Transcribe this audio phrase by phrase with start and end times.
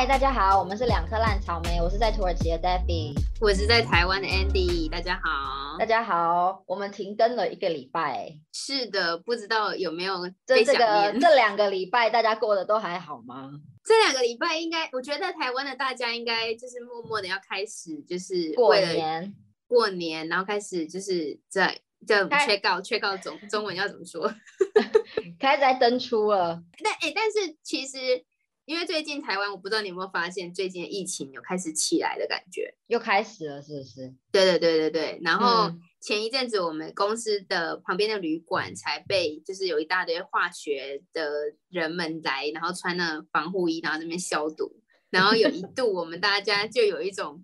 [0.00, 5.76] 嗨，大家好，我们是两颗烂草莓，我是在土耳其的 Debbie，我是在台湾的 Andy，大家好。
[5.78, 11.20] 大家好，我们停更了一个礼拜，是的，不知道有没有这这个念？
[11.20, 13.50] 这两个礼拜大家过得都还好吗？
[13.84, 19.34] 这两个礼拜应该，我觉得台湾的大家应该就是默默的要开始，就是过年
[19.66, 24.32] 过年，然后开始就是在叫开缺告缺告中中文要怎么说？
[25.38, 28.24] 开始在登出了， 但哎、但是其实
[28.70, 32.72] 因为最近台湾，我不知道你有没有发现，最近的疫情有开始起来的感觉。
[32.86, 34.14] 又开始了，是不是？
[34.30, 41.28] 对对对对对，然后嗯前一阵子我们公司的旁边的旅馆才被就是有一大堆化学的
[41.68, 47.42] 人们来，然后穿了防护衣，然后那边消毒，然后有一度我们大家就有一种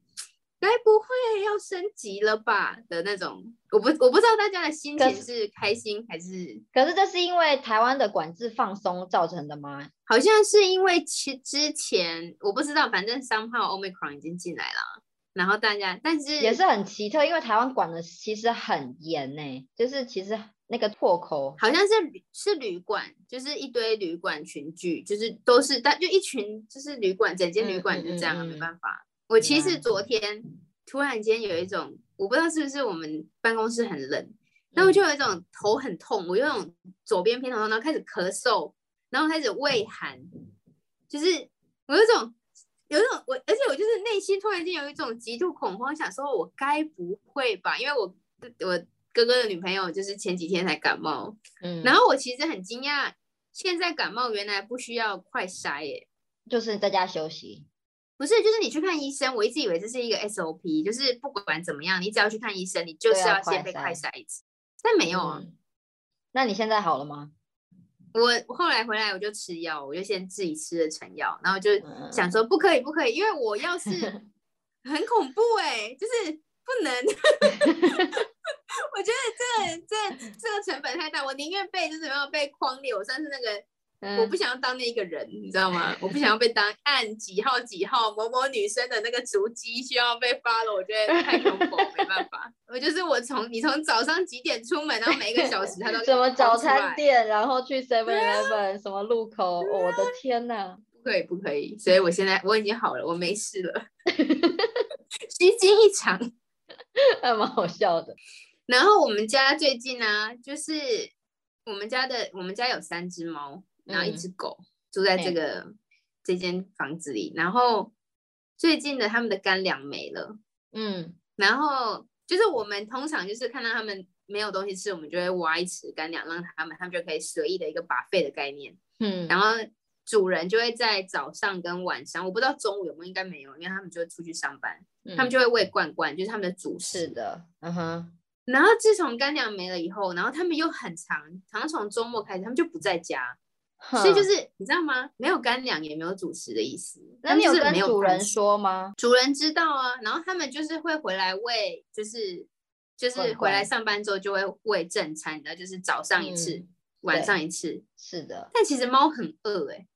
[0.67, 1.07] 该不会
[1.45, 9.89] 要升级了吧的那种，我不我不知道大家的心情是开心还是可是这是因为台湾的管制放松造成的吗？
[10.05, 21.95] 好像是因为其之前我不知道，反正 somehow omicron 已经进来了，然后大家但是也是很奇特，因为台湾管的其实很严呢、就是其实那个破口好像是
[22.33, 29.07] 是旅馆，就是一堆旅馆群聚，就是都是但就一群就是旅馆，整间旅馆就这样啊，嗯嗯没办法。
[29.29, 30.41] 我其实昨天
[30.87, 34.33] 突然间有一种，我不知道是不是我们办公室很冷，
[34.71, 38.73] 然后就有一种头很痛，我有种左边偏头痛，然后开始咳嗽，
[39.11, 40.19] 然后开始畏寒，
[41.09, 41.27] 就是
[41.87, 42.35] 我有一种
[42.89, 47.77] 有一种我，而且我就是内心突然间有一种极度恐慌，想说我该不会吧？
[47.79, 48.07] 因为我
[48.67, 48.79] 我
[49.13, 53.13] 哥哥的女朋友就是前几天才感冒，嗯，然后我其实很惊讶，
[53.53, 56.07] 现在感冒原来不需要快筛耶。
[56.49, 57.65] 就是在家休息，
[58.19, 64.43] 不是，就是你去看医生，我一直以为这是一个 SOP，就是不管怎么样，你只要去看医生，你就是要要先被快筛一次。
[64.83, 65.57] 但没有啊，嗯
[66.33, 67.31] 那你现在好了吗？
[68.15, 73.91] 我后来回来我就吃药，我就先自己吃了成药，然后就嗯想说不可以不可以，因为我要是
[74.85, 76.33] 很恐怖哎、就是
[76.65, 76.95] 不能。
[78.97, 83.63] 我觉得这个这这个成本太大，我宁愿被就是没有被框列，我算是那个
[84.01, 85.97] 嗯我不想要当那个人，你知道吗？
[86.01, 92.53] 我不想要被当 按几号几号某某女生的那个足迹需要被发了，我觉得太恐怖，没办法。
[92.69, 100.77] 我就是我从你从早上几点出门，然后每一个小时他都 什么早餐店，然后去 Seven Eleven 什么路口，哦我的天呐！
[100.93, 103.87] 不可以不可以，所以我现在我已经好了，我没事了，
[105.39, 106.33] 虚惊一场。
[107.23, 108.15] 还蛮好笑的。
[108.67, 110.73] 然后我们家最近呢、就是
[111.67, 114.59] 我们家的我们家有三只猫，然后一嗯只狗、
[114.93, 115.73] 住在这嘿个
[116.23, 117.33] 这间房子里。
[117.35, 117.93] 然后
[118.59, 120.37] 最近的他们的干粮没了，
[120.73, 128.77] 嗯，然后就是我们通常就是看到他们没有东西吃，我们就会挖一池干粮让他们，他们就可以随意的一个把费的概念。
[128.99, 129.51] 嗯，然后
[130.05, 134.79] 主人就会在早上跟晚上，我不知道中午有没有，应该没有，因为他们就会出去上班，
[135.17, 137.09] 他们嗯就会喂罐罐，就是他们的主食。
[137.09, 138.13] 的，嗯哼，
[138.47, 141.21] 然后自从干粮没了以后，然后他们又很长，
[141.51, 143.37] 好像从周末开始，他们就不在家，
[143.91, 145.11] 所以就是你知道吗？
[145.17, 147.01] 没有干粮也没有主食的意思。
[147.23, 148.21] 那你有跟主人？
[148.21, 148.93] 说吗？
[148.97, 152.47] 主人知道啊，然后他们就是会回来喂，就是
[152.97, 156.69] 就是回来上班之后就会喂正餐的，就是早上一次，嗯
[157.03, 157.85] 晚上一次。
[157.97, 159.87] 是的，但其实猫很饿哎、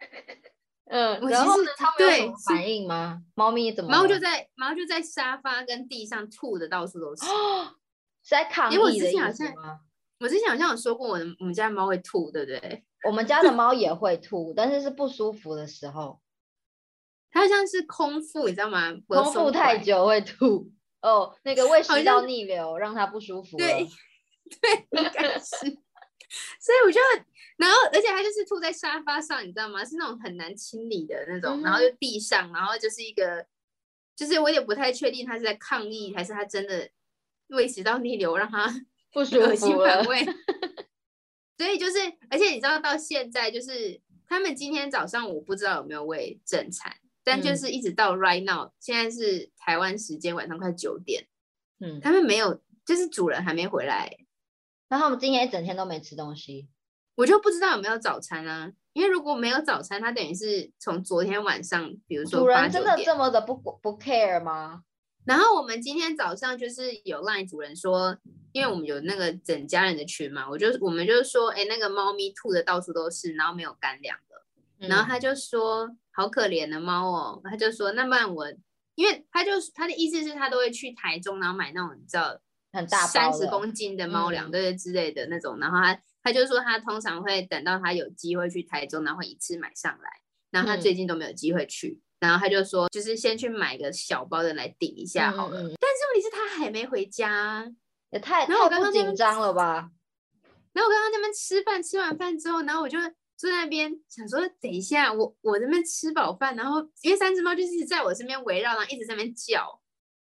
[0.90, 3.22] 嗯，然后呢，他们有对什么反应吗？
[3.34, 7.24] 猫咪怎么猫就了在猫就在沙发跟地上吐的到处都是。
[7.24, 7.76] 哦，
[8.22, 9.80] 是在抗议的意之前好像思吗？
[10.18, 12.84] 我之前好像有说过我的我们家的猫会吐，对不对？
[13.04, 16.20] 我们家的猫也会吐，但是是不舒服的时候，
[17.30, 18.92] 它好像是空腹，你知道吗？
[19.06, 19.50] 空腹。
[19.50, 20.70] 太久会吐。
[21.02, 23.56] 哦，那个胃食道逆流让它不舒服。
[23.56, 23.86] 对
[24.60, 25.56] 对，应该是。
[26.58, 27.00] 所以我就，
[27.56, 29.84] 然后而且它就是吐在沙发上，你知道吗？
[29.84, 33.46] 是那种很难清理的那种，然后嗯就地上，然后就是一个，
[34.16, 36.90] 就是我也不太确定它是在抗议，还是它真的
[37.48, 38.66] 胃食道逆流让它
[39.12, 40.02] 不舒服了。
[41.56, 41.98] 所以就是，
[42.30, 46.94] 而且你知道到现在，就是他们今天早上我不知道有没有喂正餐，
[47.24, 51.26] 但就嗯是一直到 right now，、现在是台湾时间晚上快九点，
[51.80, 54.16] 嗯，他们没有，就是主人还没回来，
[54.88, 56.68] 然后我们今天一整天都没吃东西。
[57.14, 58.72] 我就不知道有没有早餐啊。
[58.92, 64.84] 因为如果没有早餐，他等于是从昨天晚上，比如说主人真的这么的不不 care 吗？
[65.26, 68.16] 然后我们今天早上就是有 line 主人说，
[68.52, 75.06] 因为我们有那个整家人的群嘛，我就我们就是说，哎，那个猫咪吐的到处都是，然后没有干粮的，然后嗯。
[75.08, 78.46] 他就说好可怜的猫哦，他就说那不然我，
[78.94, 82.40] 因为他就他的意思是他都会去台中，然后买那种你知道
[82.72, 84.50] 很大三十公斤的猫粮，嗯。
[84.52, 90.20] 对对之类的那种，然后他他就说他通常会等到他有机会去台中，然后会一次买上来，
[90.52, 90.80] 然后他嗯。
[90.80, 95.60] 最近都没有机会去，然后他就说就是先去买个小包的来顶一下好了。
[95.62, 97.66] 嗯嗯嗯但是问题是他还没回家，
[98.10, 99.90] 也太然后我刚刚紧张了吧？
[100.72, 102.98] 然后我刚刚在那边吃饭，吃完饭之后，然后我就
[103.36, 109.80] 坐在那边想说，等一下，我我那边吃饱饭，然后因为三只猫就是一直在我身边围绕，然后一直在那边叫，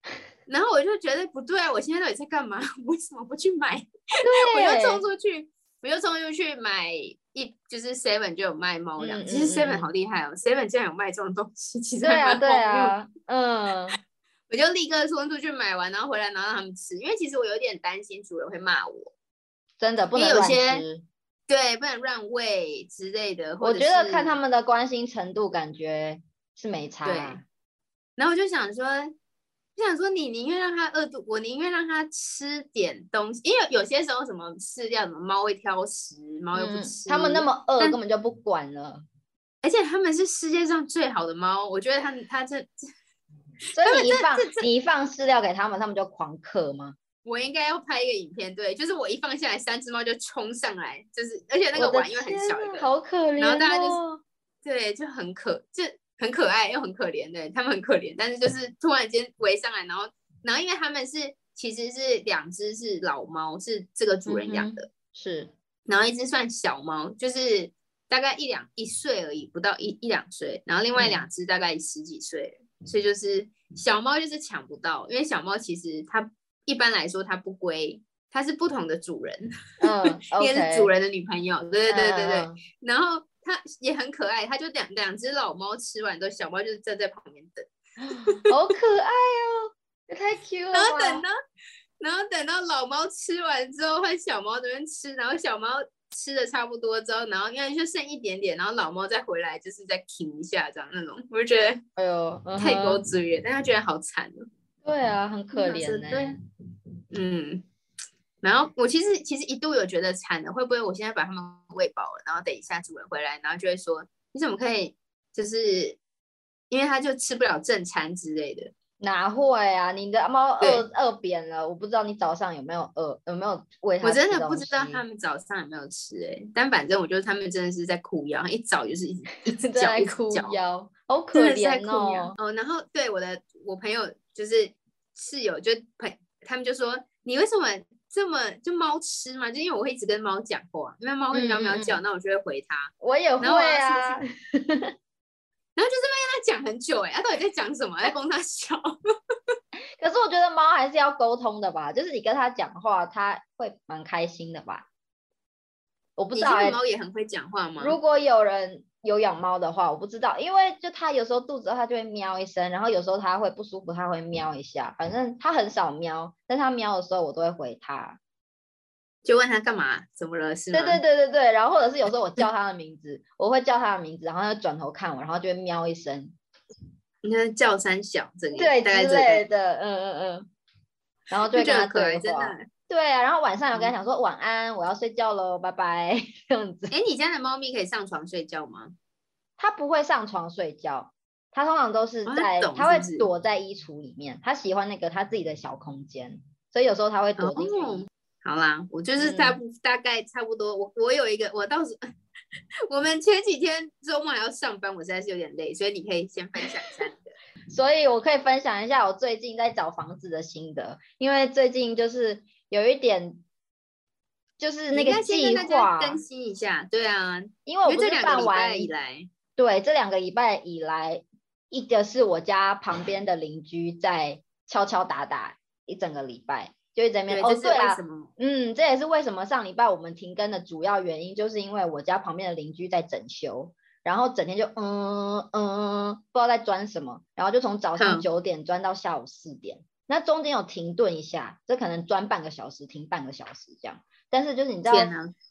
[0.46, 2.60] 然后我就觉得不对啊，我现在到底在干嘛？
[2.84, 3.74] 为什么不去买？
[4.56, 5.50] 我就冲出去，
[5.82, 6.92] 我就冲出去买
[7.34, 13.84] 一，就是 Seven 就有卖猫粮，嗯其实嗯 Seven 嗯好厉害哦，Seven 竟然有卖这种东西，其实对啊，对啊，嗯，
[14.50, 19.12] 我就立刻冲出去买完，然后回来，然后让他们吃，因为其实我有点担心主人会骂我。
[19.78, 21.02] 真的不能乱有些吃。
[21.46, 23.58] 对，不能乱喂之类的。
[23.60, 26.22] 我觉得看他们的关心程度，感觉
[26.54, 27.42] 是没差对啊。
[28.14, 28.86] 然后我就想说，
[29.76, 39.02] 就想说你宁愿让它饿肚，我宁愿让它吃点东西，因为有些时候什么饲料，什么猫会挑食，猫又不嗯吃，他们那么饿，但根本就不管了。
[39.62, 42.86] 而且他们是世界上最好的猫，我觉得它它 这这
[43.58, 46.94] 所以你一放你一放饲料给他们，他们就狂嗑吗？
[47.24, 53.88] 我应该要拍一个影片，对，就是我一放下来，三只猫就冲上来，就是而且那个碗因为很小一个，好可怜然后大家就。
[54.62, 55.84] 对，就很可，就
[56.18, 60.04] 很可爱又很可怜，的他们很可怜，但是就是突然间围上来，然后
[60.42, 61.18] 然后因为他们是
[61.54, 65.48] 其实是两只是老猫，是这个主人养的，是，
[65.84, 67.72] 然后一只算小猫，就是
[68.08, 71.10] 大概一两一岁而已，不到一一两岁，然后另外嗯。
[71.10, 76.30] 两只大概十几岁，所以就是小猫就是抢不到，因为小猫其实它
[76.64, 79.50] 一般来说它不归，它是不同的主人，
[79.80, 80.04] 嗯
[80.42, 82.36] 应该是主人的女朋友，对对对对对。
[82.40, 87.64] 嗯，然后它也很可爱，它就两两只老猫吃完之后，小猫就是站在旁边等，
[88.00, 88.08] 嗯
[88.50, 89.74] 好可爱哦，
[90.08, 91.28] 也太 Q 了然后等吧。
[91.28, 91.34] 到
[91.98, 95.68] 然后等到老猫吃完之后，换小猫这边吃，然后小猫
[96.16, 104.44] 吃的差不多之后，然后因为就剩一点点，然后老猫再回来就是再停一下这样那种，我就觉得哎呦，嗯太狗嘴了，但它觉得好惨哦。
[104.84, 106.10] 对啊，很可怜呢。
[106.10, 106.36] 对，
[107.18, 107.62] 嗯。
[108.44, 111.42] 然后我其实其实一度有觉得惨了，会不会我现在把他们
[111.74, 114.96] 喂饱了，然后等一下主人回来，然后就会说你怎么可以
[115.32, 115.98] 就是
[116.68, 118.72] 因为他就吃不了正餐之类的。
[118.98, 119.92] 哪会啊？
[119.92, 132.34] 你的猫饿饿扁了，我不知道你早上有没有饿，有没有喂它我真的不知道西他们早上有没有吃哎、但反正我觉得他们真的是在哭腰，一早就是一直 一直叫在哭腰，好 可怜哦。
[132.38, 132.52] 哦。
[132.52, 134.00] 然后对我的我朋友
[134.32, 134.72] 就是
[135.14, 136.10] 室友就朋
[136.46, 137.66] 他们就说你为什么
[138.14, 139.50] 这么就猫吃嘛？
[139.50, 144.28] 就因为我会一直跟猫讲话，因为猫会喵喵叫，那我就会回它，我也会啊，然后
[145.90, 148.00] 就是会跟他讲很久哎、它到底在讲什么？
[148.00, 148.76] 在供他笑。
[150.00, 154.86] 可是我觉得猫还是要沟通的吧，就是你跟它讲话，它会蛮开心的吧。
[156.14, 157.82] 我不知道猫也很会讲话吗？
[157.84, 168.18] 如果有人有养猫的话，我不知道，因为就它有时候肚子，它就会喵一声，然后有时候它会不舒服，它会喵一下，反正它很少喵，但它喵的时候我都会回它。
[169.22, 170.00] 就问它干嘛？
[170.14, 170.56] 怎么了？
[170.56, 170.78] 是吗？
[170.80, 176.30] 对对对对对，然后或者是有时候我叫它的名字，我会叫它的名字，然后它就转头看我，然后就会喵一声，
[177.22, 180.50] 你看叫三小这个，对之类的，嗯嗯嗯，
[181.28, 182.50] 然后就会跟它对话。
[182.88, 186.16] 对啊，然后晚上有跟嗯他讲说晚安，我要睡觉喽，拜拜，
[186.48, 186.88] 这样子。
[186.92, 188.88] 哎，你家的猫咪可以上床睡觉吗？
[189.56, 191.12] 它不会上床睡觉，
[191.50, 196.40] 它通常都是在，懂它会躲在衣橱里面，它喜欢那个它自己的小空间，
[196.72, 198.04] 所以有时候它会躲进去哦，
[198.44, 201.96] 好啦，我就是大嗯不、大概差不多，我我有一个，我到时
[202.90, 207.04] 我们前几天周末还要上班，我实在是有点累，所以你可以先分享一下。
[207.70, 212.44] 所以我可以分享一下我最近在找房子的心得，因为最近就是
[212.74, 213.36] 有一点，
[214.58, 221.22] 就是那个计划，更新一下，对啊，因为我这两个礼拜以来，对，这两个礼拜以来，
[221.68, 227.56] 一个是我家旁边的邻居在敲敲打打一整个礼拜，就一直在那对，边。
[227.56, 227.96] 哦，对啊？
[228.38, 244.02] 嗯，这也是为什么上礼拜我们停更的主要原因，就是因为我家旁边的邻居在整修，然后整天就嗯嗯，不知道在钻什么，然后就从早上哼九点钻到下午四点，那中间有停顿一下，这可能钻半个小时，停半个小时这样。
[244.30, 244.94] 但是就是你知道！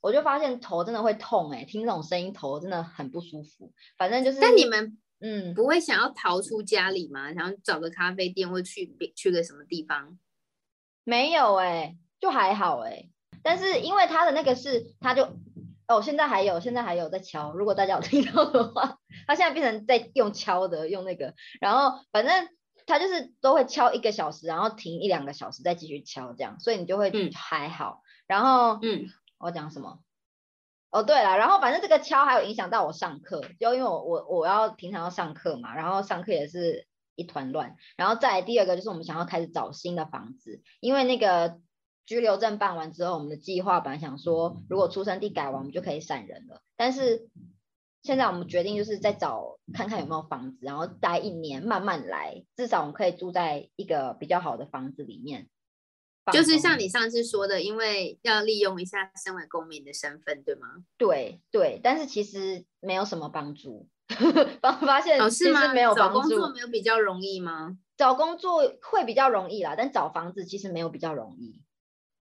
[0.02, 3.72] 我就发现头真的会痛哎、听这种声音头真的很不舒服。
[3.98, 7.34] 反正就是，但你们嗯，不会想要逃出家里吗？
[7.34, 10.18] 想要找个咖啡店或去别去个什么地方？
[11.06, 13.10] 没有哎、就还好哎、
[13.42, 15.38] 但是因为他的那个是，他就
[15.88, 17.54] 哦，现在还有，现在还有在敲。
[17.54, 22.50] 如果大家有听到的话， 他现在变成在用敲的，用那个，然后反正
[22.86, 28.02] 他就是都会敲一个小时，然后停一两个小时，再继续敲这样，所以你就会嗯还好。
[28.28, 29.06] 然后嗯，
[29.38, 30.00] 我讲什么？
[30.90, 37.76] 哦，对了，然后反正这个敲还有影响到我上课，就因为我我我要平常要上课嘛，然后上课也是一团乱。
[37.98, 41.60] 然后再来第二个就是我们想要开始找新的房子，因为那个
[42.06, 46.62] 居留证办完之后，我们的计划本来想说，如果出生地改完，我们就可以闪人了。
[46.78, 47.28] 但是
[48.04, 55.50] 现在我们决定就是再找看看有没有房子，然后待一年慢慢来，至少我们可以住在一个比较好的房子里面。
[56.32, 60.68] 就是像你上次说的，因为要利用一下身为公民的身份，对吗？
[60.98, 63.88] 对对，但是其实没有什么帮助，
[64.62, 65.74] 发发现是吗？
[65.74, 67.78] 没有找工作没有比较容易吗？
[67.98, 71.62] 找工作会比较容易啦，但找房子其实没有比较容易。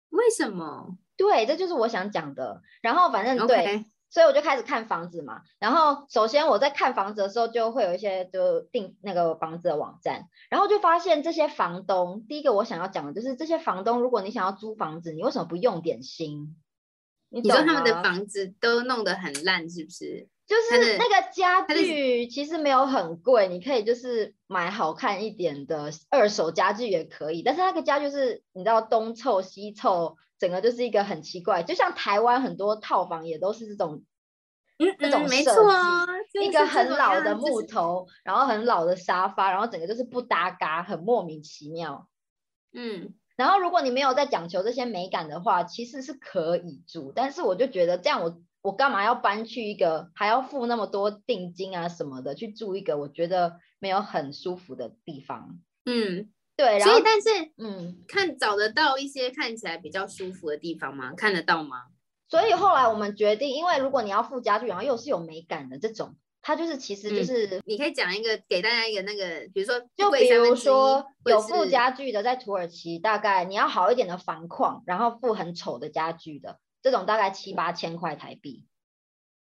[0.09, 0.97] 为什么？
[1.17, 2.61] 对，这就是我想讲的。
[2.81, 3.85] 然后反正对。
[4.09, 16.55] 所以我就开始看房子嘛，然后首先我在看房子的时候，就会有一些就订那个房子的网站，然后就发现这些房东，第一个我想要讲的就是这些房东，如果你想要租房子，你为什么不用点心？
[17.29, 20.29] 你说他们的房子都弄得很烂，是不是？
[20.47, 30.15] 就是那个家具其实没有很贵，你可以就是买好看一点的二手家具也可以，但是那个家具是你知道东凑西凑。
[30.37, 34.03] 整个就是一个很奇怪，就像台湾很多套房也都是这种，
[34.77, 35.65] 嗯，这种设
[36.31, 42.09] 计，一个很老的木头，然后很老的沙发，然后整个就是不搭嘎，很莫名其妙。
[42.73, 55.59] 嗯，然后如果你没有在讲求这些美感的话，其实是可以住，但是我就觉得这样，我我干嘛要搬去一个还要付那么多定金啊什么的去住一个我觉得没有很舒服的地方？
[55.85, 56.29] 嗯。
[56.57, 61.13] 对，所以但是嗯，看找得到一些看起来比较舒服的地方吗？
[61.15, 61.83] 看得到吗？
[62.29, 78.65] 所以后来我们决定，因为如果你要附家具，然后又是有美感的这种，它就是其实就是你可以讲一个给大家一个那个，比如说就比如说有附家具的，在土耳其大概你要好一点的房况，然后附很丑的家具的这种大概七八千块台币，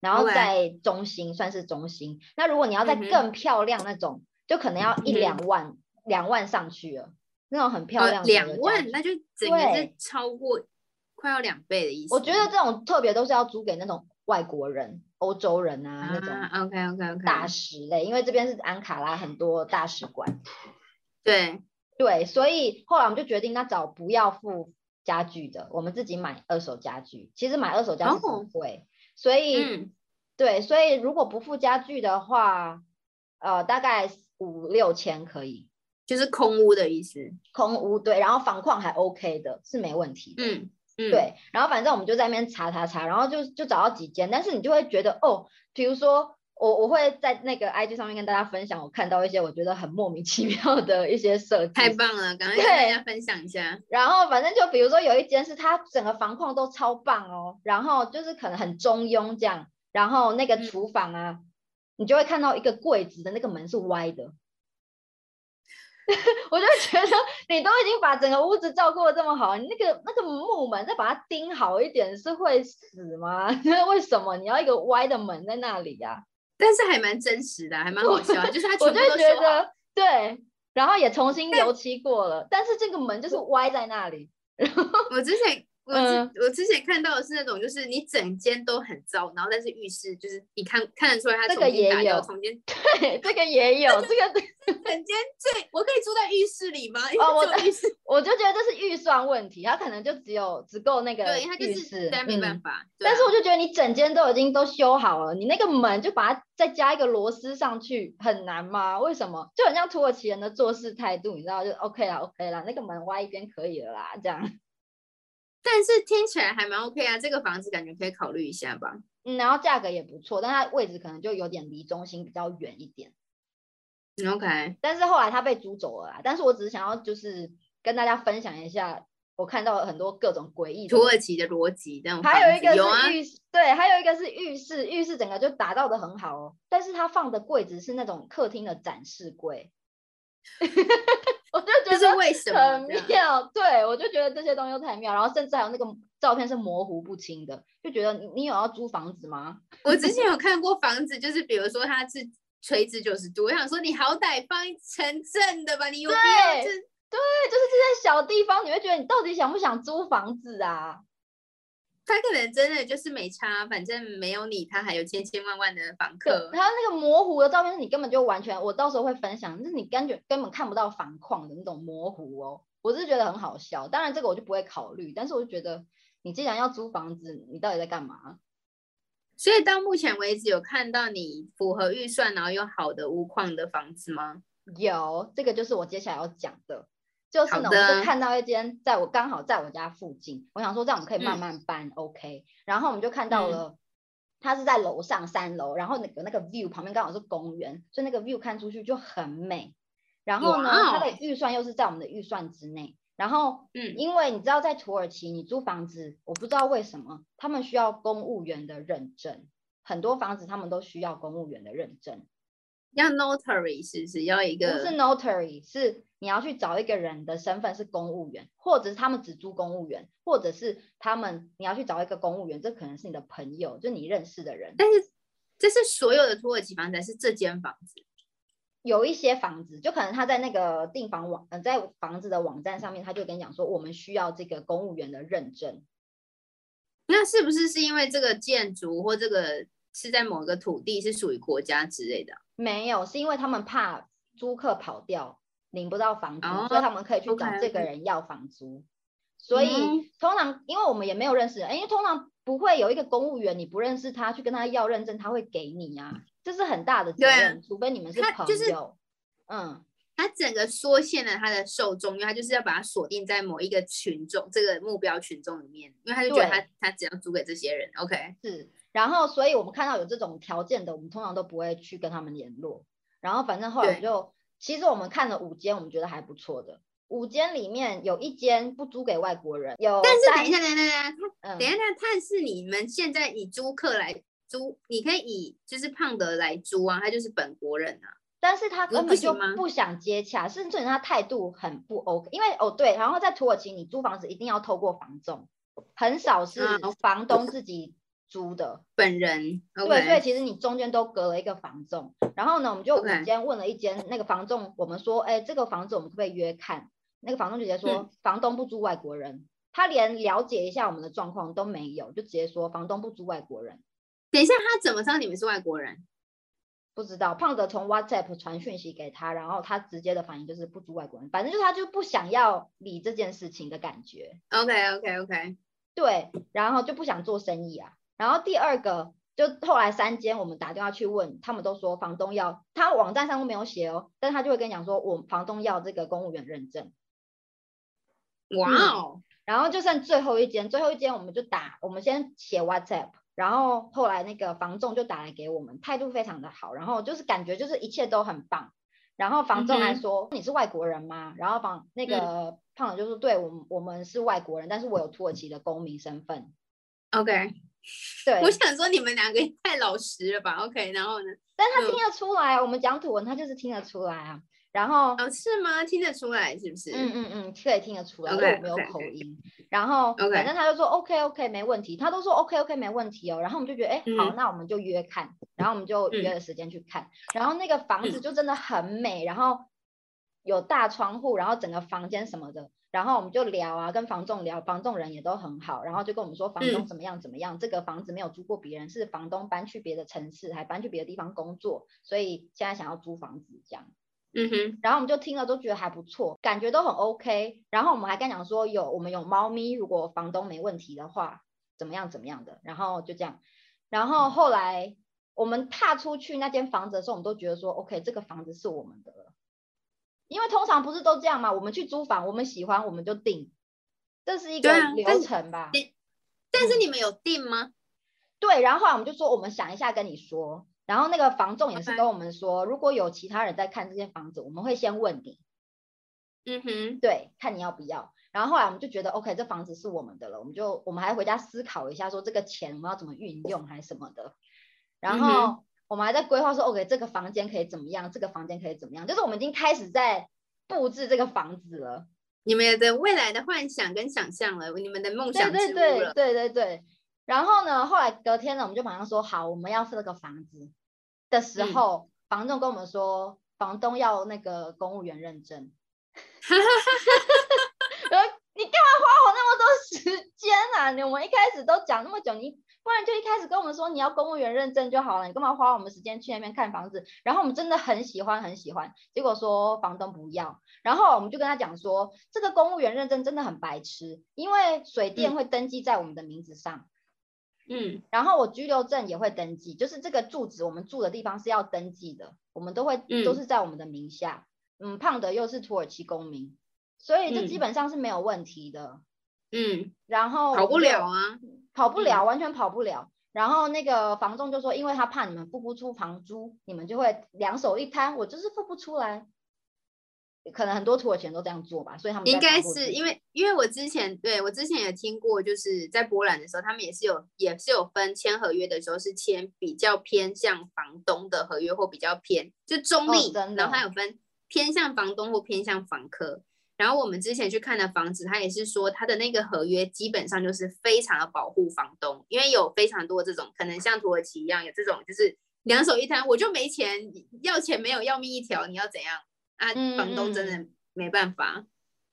[0.01, 2.19] 然后在中心算是中心。
[2.37, 5.77] 那如果你要在更漂亮那种，就可能要一两万。
[6.05, 7.13] 两万上去了，
[7.49, 8.25] 那种很漂亮。
[8.25, 10.61] 两万，那就整个是超过
[11.15, 12.15] 快要两倍的意思。
[12.15, 16.35] 我觉得这种特别都是要租给那种外国人、欧洲人啊那种。
[16.63, 17.25] OK OK OK。
[17.25, 20.41] 大使类，因为这边是安卡拉很多大使馆。
[21.23, 21.63] 对
[21.97, 24.73] 对，所以后来我们就决定，那找不要付
[25.05, 27.33] 家具的，我们自己买二手家具。
[27.35, 28.85] 其实买二手家具很贵，
[29.17, 29.89] 所以
[30.37, 32.83] 对，所以如果不付家具的话，
[33.39, 35.69] 呃，大概五六千可以。
[36.07, 40.45] 就是空屋的意思，空屋对，然后房况还 OK 的，是没问题的。
[40.45, 53.81] 嗯嗯，对，然后反正我们就在那边查查查，然后就就找到几间，但是你就会觉得哦，比如说我我会在那个 IG 上面跟大家分享，我看到一些我觉得很莫名其妙的一些设计，太棒了，赶快跟大家分享一下。
[53.89, 61.41] 然后反正就比如说有一间是它整个房况都超棒哦，然后就是可能很中庸这样，然后那个厨房啊，
[61.97, 64.33] 你就会看到一个柜子的那个门是歪的。
[66.51, 67.09] 我就觉得
[67.49, 73.49] 你都已经把整个屋子照顾的这么好，你那个那个木门再把它钉好一点是会死吗？
[73.89, 76.23] 为什么你要一个歪的门在那里呀？
[76.57, 80.41] 但是还蛮真实的，还蛮好笑，就是他全部都觉得对，
[80.73, 84.31] 然后也重新油漆过了，但是这个门就是歪在那里。
[85.11, 85.67] 我之前。
[85.87, 92.63] 我之我之前看到的是那种，就是你整间都很糟，然后但是浴室就是你看看得出来它重新打掉，重新
[93.01, 97.01] 对这个也有这个 整间最我可以住在浴室里吗？
[97.21, 102.87] 哦，我浴室我就觉得这是预算问题，它可能就只有只够那个对，它就是没办法。
[102.99, 108.99] 但是我就觉得你整间都已经都修好了，你那个门就把它再加一个螺丝上去，很难吗？
[108.99, 109.51] 为什么？
[109.55, 114.51] 就很像土耳其人的做事态度，你知道就 OK 啦 OK 啦，那个门歪一边可以了啦，这样。
[115.65, 118.99] 但是听起来还蛮 OK 啊，这个房子感觉可以考虑一下吧。
[119.25, 123.13] 嗯，然后价格也不错，但它位置可能就有点离中心比较远一点。
[124.31, 124.77] OK。
[124.83, 127.51] 但是后来它被租走了啦，但是我只是想要就是
[127.83, 129.07] 跟大家分享一下，
[129.37, 132.23] 我看到很多各种诡异土耳其的逻辑这样。
[132.23, 139.73] 还有一个是浴室，对，还有一个是浴室，浴室整个就打造的很好哦，但是它放的柜子是那种客厅的展示柜。
[141.55, 142.11] 我就觉得
[142.53, 145.87] 很妙，对我就觉得这些东西都太妙，然后甚至还有那个
[146.21, 149.59] 照片是模糊不清的，就觉得你你有要租房子吗？
[149.85, 152.19] 我之前有看过房子，就是比如说它是
[152.61, 156.65] 垂直九十度，我想说你好歹放一层正的吧，你有必要？
[156.65, 160.99] 对，就是这些小地方，你会觉得你到底想不想租房子啊？
[162.07, 166.51] 他可能真的就是没差，反正没有你，他还有千千万万的房客。
[166.53, 172.63] 他那个模糊的照片，你根本就完全，我到时候会分享，就是你根本根本看不到房况的那种模糊哦。
[172.83, 175.85] 我是觉得很好笑，当然这个我就不会考虑，但是我就觉得
[176.23, 178.39] 你既然要租房子，你到底在干嘛？
[179.37, 184.43] 所以到目前为止，有看到你符合预算，然后又好的屋况的房子吗？
[184.79, 186.87] 有，这个就是我接下来要讲的，
[187.35, 193.79] 就是呢，我好的就看到一间在我刚好在我家附近，我想说这样我们可以慢嗯慢搬、o k 然后我们就看到嗯了，
[194.39, 199.75] 它是在楼上三楼，然后那个那个 view 旁边刚好是公园，所以那个 view 看出去就很美。
[200.23, 202.97] 然后呢，它的预算又是在我们的预算之内。
[203.17, 209.45] 然后，嗯因为你知道在土耳其你租房子，我不知道为什么他们需要公务员的认证，
[209.83, 212.25] 很多房子他们都需要公务员的认证。
[212.93, 224.75] 要 notary 是不是要一个不是？notary，是你要去找一个人的身份是公务员，或者是他们只租公务员，或者是他们你要去找一个公务员，这可能是你的朋友，就你认识的人。
[224.79, 225.11] 但是
[225.59, 228.03] 这是所有的土耳其房子，还是这间房子？
[228.81, 235.85] 有一些房子，就可能他在那个订房网，呃，在房子的网站上面，他就跟你讲说，我们需要这个公务员的认证。
[237.07, 242.33] 那是不是是因为这个建筑或这个是在某个土地是属于国家之类的？
[242.57, 245.39] 没有，是因为他们怕租客跑掉，
[245.75, 248.85] 领不到房租，哦所以他们可以去找这个人要房租。
[249.37, 258.97] 所以、嗯通常，因为我们也没有认识人，因为通常不会有一个公务员你不认识他去跟他要认证，他会给你啊，这是很大的责任，除非你们是朋他就是友。
[259.47, 259.85] 嗯，
[260.17, 268.71] 他整个缩限了他的受众，因为他就是要把它锁定在某一个群众这个目标群众里面，因为他就觉得他他只要租给这些人，OK，是。
[268.93, 272.85] 然后，所以我们看到有这种条件的，我们通常都不会去跟他们联络。
[273.21, 274.34] 然后，反正后来就，
[274.65, 276.81] 其实我们看了五间，我们觉得还不错的。
[277.09, 281.11] 五间里面有一间不租给外国人，有但是等一下，等一下，等一下，
[281.43, 288.09] 嗯等一下，但是你们现在以租客来租，你可以以就是胖的来租啊，他就是本国人啊。
[288.41, 292.31] 但是他根本就不想接洽，甚至他态度很不 OK。
[292.33, 295.47] 因为哦对，然后在土耳其你租房子一定要透过房仲，
[295.95, 297.93] 很少是啊房东自己
[298.29, 298.83] 租的。
[298.95, 302.15] 本人对，所以其实你中间都隔了一个房仲。
[302.35, 306.91] 然后呢，我们就五 OK 间问了一间那个房仲，我们说，哎，这个房子我们可不可以约看？
[307.21, 313.83] 那个房东就直接说，嗯房东不租外国人，他连了解一下我们的状况都没有，就直接说房东不租外国人。
[314.31, 316.07] 等一下，他怎么知道你们是外国人？
[316.93, 325.57] 不知道，胖子从 WhatsApp 传讯息给他，然后他直接的反应就是不租外国人，反正就是他就不想要理这件事情的感觉，OK，OK，OK，
[325.95, 327.95] 对，然后就不想做生意啊。
[328.17, 336.93] 然后第二个，就后来三间我们打电话去问，他们都说房东要，他网站上都没有写哦，但是他就会跟你讲说，我房东要这个公务员认证。
[338.59, 348.73] 哇哦，然后就剩最后一间，最后一间我们就打，我们先写 WhatsApp，然后后来那个房仲就打来给我们，态度非常的好，然后就是感觉就是一切都很棒。
[349.17, 351.35] 然后房仲还说、你是外国人吗？
[351.37, 356.53] 然后房那个胖子就说对我们我们是外国人，但是我有土耳其的公民身份。
[357.13, 357.55] OK，
[358.25, 361.31] 对，我想说你们两个也太老实了吧？OK，然后呢？
[361.31, 364.41] 嗯但他听得出来，我们讲土文他就是听得出来啊。
[364.73, 365.85] 然后哦，是吗？
[365.85, 366.91] 听得出来是不是？
[366.93, 369.39] 嗯嗯嗯，可以听得出来，因为我没有口音。
[369.69, 373.41] 然后反正他就说 OK OK 没问题，他都说 OK OK 没问题哦。
[373.41, 377.09] 然后我们就觉得哎、好，嗯那我们就约看，然后我们就约嗯了时间去看。
[377.33, 379.57] 然后那个房子嗯就真的很美，然后
[380.43, 382.69] 有大窗户，然后整个房间什么的。
[382.95, 393.87] 然后我们就聊啊，跟房仲聊，房仲人也都很好，然后就跟我们说房东嗯怎么样怎么样，这个房子没有租过别人，是房东搬去别的城市，还搬去别的地方工作，所以现在想要租房子这样。
[394.33, 397.65] 嗯哼，然后我们就听了都觉得还不错，感觉都很 OK。
[397.69, 401.41] 然后我们还跟他讲说有我们有猫咪，如果房东没问题的话，
[401.77, 402.61] 怎么样怎么样的。
[402.63, 403.41] 然后就这样，
[403.91, 404.95] 然后后来
[405.35, 409.34] 我们踏出去那间房子的时候，我们都觉得说 OK，这个房子是我们的了。
[410.29, 411.53] 因为通常不是都这样嘛？
[411.53, 413.53] 我们去租房，我们喜欢我们就订，
[414.25, 415.71] 这是一个流程吧？
[416.51, 417.73] 但是你们有定吗？
[418.39, 425.39] 对，然后后来我们就说我们想一下跟你说，然后那个房仲也是跟我们说，如果有其他人在看这间房子，我们会先问你，
[426.45, 428.13] 嗯哼，对，看你要不要。
[428.33, 434.35] 然后后来我们就觉得，OK，这房子是我们的了，我们就我们还回家思考一下，说这个钱我们要怎么运用还是什么的。
[435.01, 440.29] 然嗯后我们还在规划说，OK，这个房间可以怎么样，这个房间可以怎么样，就是我们已经开始在
[440.67, 442.07] 布置这个房子了。
[442.45, 446.13] 你们的未来的幻想跟想象了，你们的梦想之屋对对了。
[446.15, 446.85] 对对对。
[447.27, 450.69] 然后呢，后来隔天呢，我们就马上说好，我们要这个房子
[451.31, 455.73] 的时嗯候，房东跟我们说，房东要那个公务员认证。
[458.11, 460.91] 然后你干嘛花我那么多时间啊？
[460.91, 467.05] 你我们一开始都讲那么久，你不然就一开始跟我们说你要公务员认证就好了，你干嘛花我们时间去那边看房子？
[467.25, 476.87] 然后我们真的很喜欢很喜欢，结果说房东不要，然后我们就跟他讲说，这个公务员认证真的很白痴，因为水电嗯会登记在我们的名字上。
[477.67, 484.47] 嗯然后我居留证也会登记，就是这个住址我们住的地方是要登记的，我们都会嗯都是在我们的名下。
[484.79, 486.59] 嗯，胖的又是土耳其公民，
[486.99, 489.01] 所以这基嗯本上是没有问题的。
[489.53, 491.39] 嗯，然后跑不了啊。
[491.75, 493.11] 跑不了，完全跑不了。
[493.33, 499.27] 然后那个房仲就说，因为他怕你们付不出房租，你们就会两手一摊，我就是付不出来。
[500.53, 516.43] 可能很多土耳其人都这样做吧，所以他们应该是因为，因为我之前对我之前也听过，就是在波兰的时候，他们也是有也是有分签合约的时候是签比较偏向房东的合约，或比较偏就中立，哦然后还有分偏向房东或偏向房客。
[516.77, 527.01] 然后我们之前去看的房子，它也是说它的那个合约基本上就是非常的保护房东，因为有非常多这种可能像土耳其一样有这种就是两手一摊，我就没钱，
[527.43, 529.19] 要钱没有要命一条，你要怎样
[529.57, 529.73] 啊？
[529.75, 531.65] 嗯房东真嗯的没办法。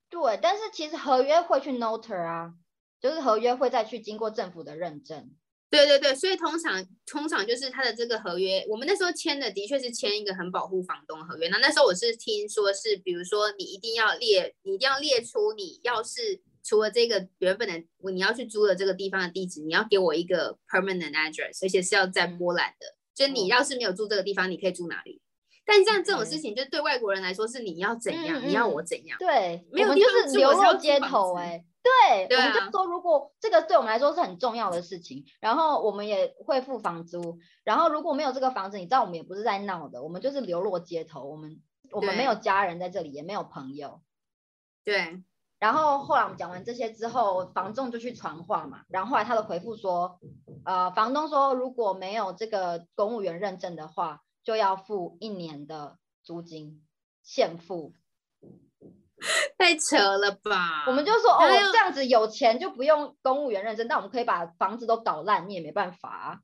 [0.10, 2.54] 对，但是其实合约会去 noter 啊，
[3.00, 5.32] 就是合约会再去经过政府的认证。
[5.71, 11.47] 对对对，所以通常通常就是他的这个合约，我们那时候签的的确是签一个很保护房东的合约。
[11.47, 17.81] 那那时候我是听说是，比如说你一定要列，你一定要列出你要是除了这个原本的
[18.12, 22.97] 你要去租的这个地方的地址，你要给我一个 permanent address，而且是要在嗯波兰的。
[23.15, 25.21] 就你哦要是没有住这个地方，你可以住哪里？
[25.65, 29.17] 但像这种事情，就对外国人来说是你要怎样，嗯你要嗯我怎样。
[29.19, 44.02] 对，没有就是流落街头哎、对，对我们就啊说如果这个对我们来说是很重要的事情，然后我们也会付房租，然后如果没有这个房子，你知道我们也不是在闹的，我们就是流落街头，我们我们没有家人在这里，也没有朋友。
[44.84, 45.24] 对，
[45.60, 50.19] 然后后来我们讲完这些之后，房仲就去传话嘛，然后后来他的回复说，
[50.65, 56.86] 呃，房东说如果没有这个公务员认证的话，就要付一年的租金，
[57.21, 57.93] 现付。
[59.58, 60.86] 太扯了吧？
[60.88, 66.39] 我们就说哦，这样子有钱就不用公务员认证，但我们可以把房子都搞烂，你也没办法啊。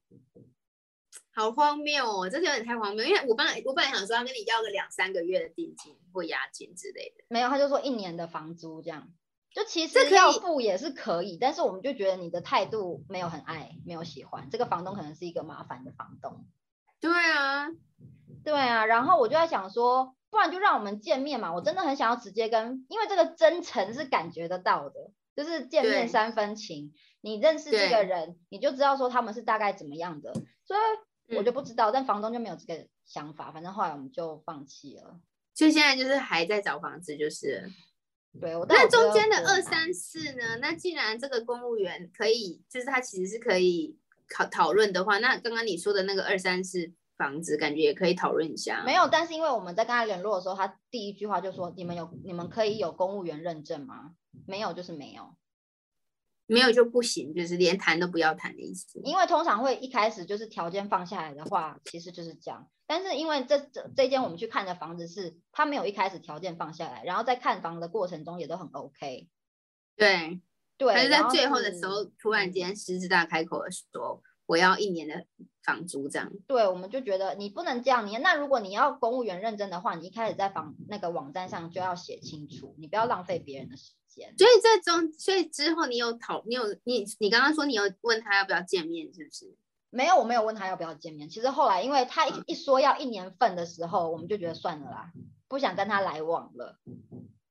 [1.34, 3.04] 好荒谬哦，这有点太荒谬。
[3.04, 7.24] 因为我本来我本来想说要跟你要个两三个月的定金或押金之类的。
[7.30, 9.12] 没有，他就说一年的房租这样，
[9.52, 16.46] 就其实要付也是可以，但是我们就觉得你的态度没有很爱，没有喜欢，这个房东可能是一个麻烦的房东。
[17.00, 17.68] 对啊，
[18.44, 21.54] 对啊，然后我就在想说，不然就让我们见面嘛。
[21.54, 26.94] 我真的很想要直接跟，因为这个真诚是感觉得到的，就是见面三分情。
[27.22, 30.34] 你认识这个人，你就知道说他们是大概怎么样的。
[30.66, 35.20] 所以我就嗯不知道，但房东就没有这个想法，反正后来我们就放弃了。
[35.54, 37.70] 所以现在就是还在找房子，就是了。
[38.40, 40.58] 对，我但那中间的二三四呢？
[40.62, 43.98] 那既然这个公务员可以，就是他其实是可以
[44.30, 48.84] 讨讨论的话，那刚刚你说的那个二三四房子，感觉也可以讨论一下。
[48.86, 55.36] 没有，但是因为我们在跟他联络的时候，他第一句话就说：“你们有你们可以有公务员认证吗？”没有，就是没有。
[56.50, 59.02] 没有就不行，就是连谈都不要谈的意思。
[59.04, 62.70] 因为通常会一开始就是条件放下来的话，其实就是这样。
[62.86, 69.28] 但是因为这这这间我们去看的房子是，他没有一开始条件放下来，然后在看房的过程中也都很 OK。
[69.98, 70.40] 对，
[70.78, 75.26] 对，还是在最后的时候，突然间狮子大开口的说，我要一年的
[75.64, 76.32] 房租这样。
[76.48, 84.34] 对，我们就觉得你不能这样，你那如果你要公务员认真的话，你一开始在房那个网站上就要写清楚，你不要浪费别人的时间。
[84.38, 89.56] 所以这中，所以之后你有讨，你有你你刚刚说你有问他要不要见面，是不是？
[89.90, 91.30] 没有，我没有问他要不要见面。
[91.30, 95.12] 其实后来因为他一嗯一说要一年份的时候，我们就觉得算了啦，
[95.48, 96.78] 不想跟他来往了。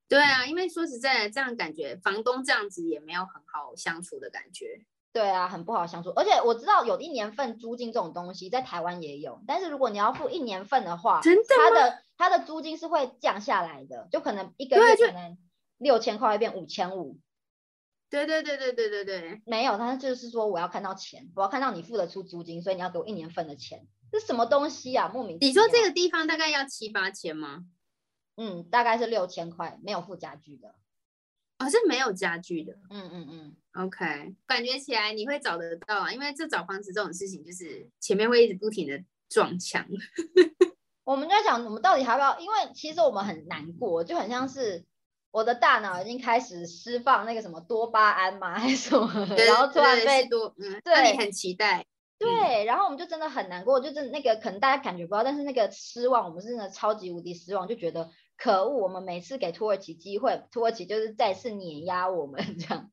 [0.07, 4.81] 对啊，因为说实在的，这样感觉房东这样子也没有很好相处的感觉。
[5.11, 6.11] 对啊，很不好相处。
[6.11, 15.37] 而且我知道有一年份租金这种东西在台湾也有，但是如果你要付一年份的话，真的它的它的租金是会降下来的，就可能一个月可能
[15.77, 17.19] 六千块会变五千五。
[18.09, 23.85] 对对对对对对对，没有，他就是说我要看到钱，我要看到你付得出租金，所以你要给我一年份的钱。
[24.09, 25.11] 这什么东西啊？
[25.13, 25.47] 莫名其妙。
[25.47, 27.65] 你说这个地方大概要七八千吗？
[28.37, 30.75] 嗯，大概是六千块，没有附家具的。
[31.59, 32.73] 哦，是没有家具的。
[32.89, 33.55] 嗯嗯嗯。
[33.73, 39.85] OK，感觉起来你会找得到啊，因为这找房子这种事情，就是前面会一直不停的撞墙。
[41.03, 42.39] 我们就在想，我们到底还要不要？
[42.39, 44.85] 因为其实我们很难过，就很像是
[45.31, 51.85] 我的大脑已经开始释放那个什么多巴胺嘛，还是什么的，然后突然被多，嗯，对那你很期待。
[52.19, 62.91] 对，然后我们就真的很难过，就是那个可能大家感觉不到，但是那个失望，我们是真的超级无敌失望，就觉得可恶，我们每次给土耳其机会，土耳其就是再次碾压我们这样，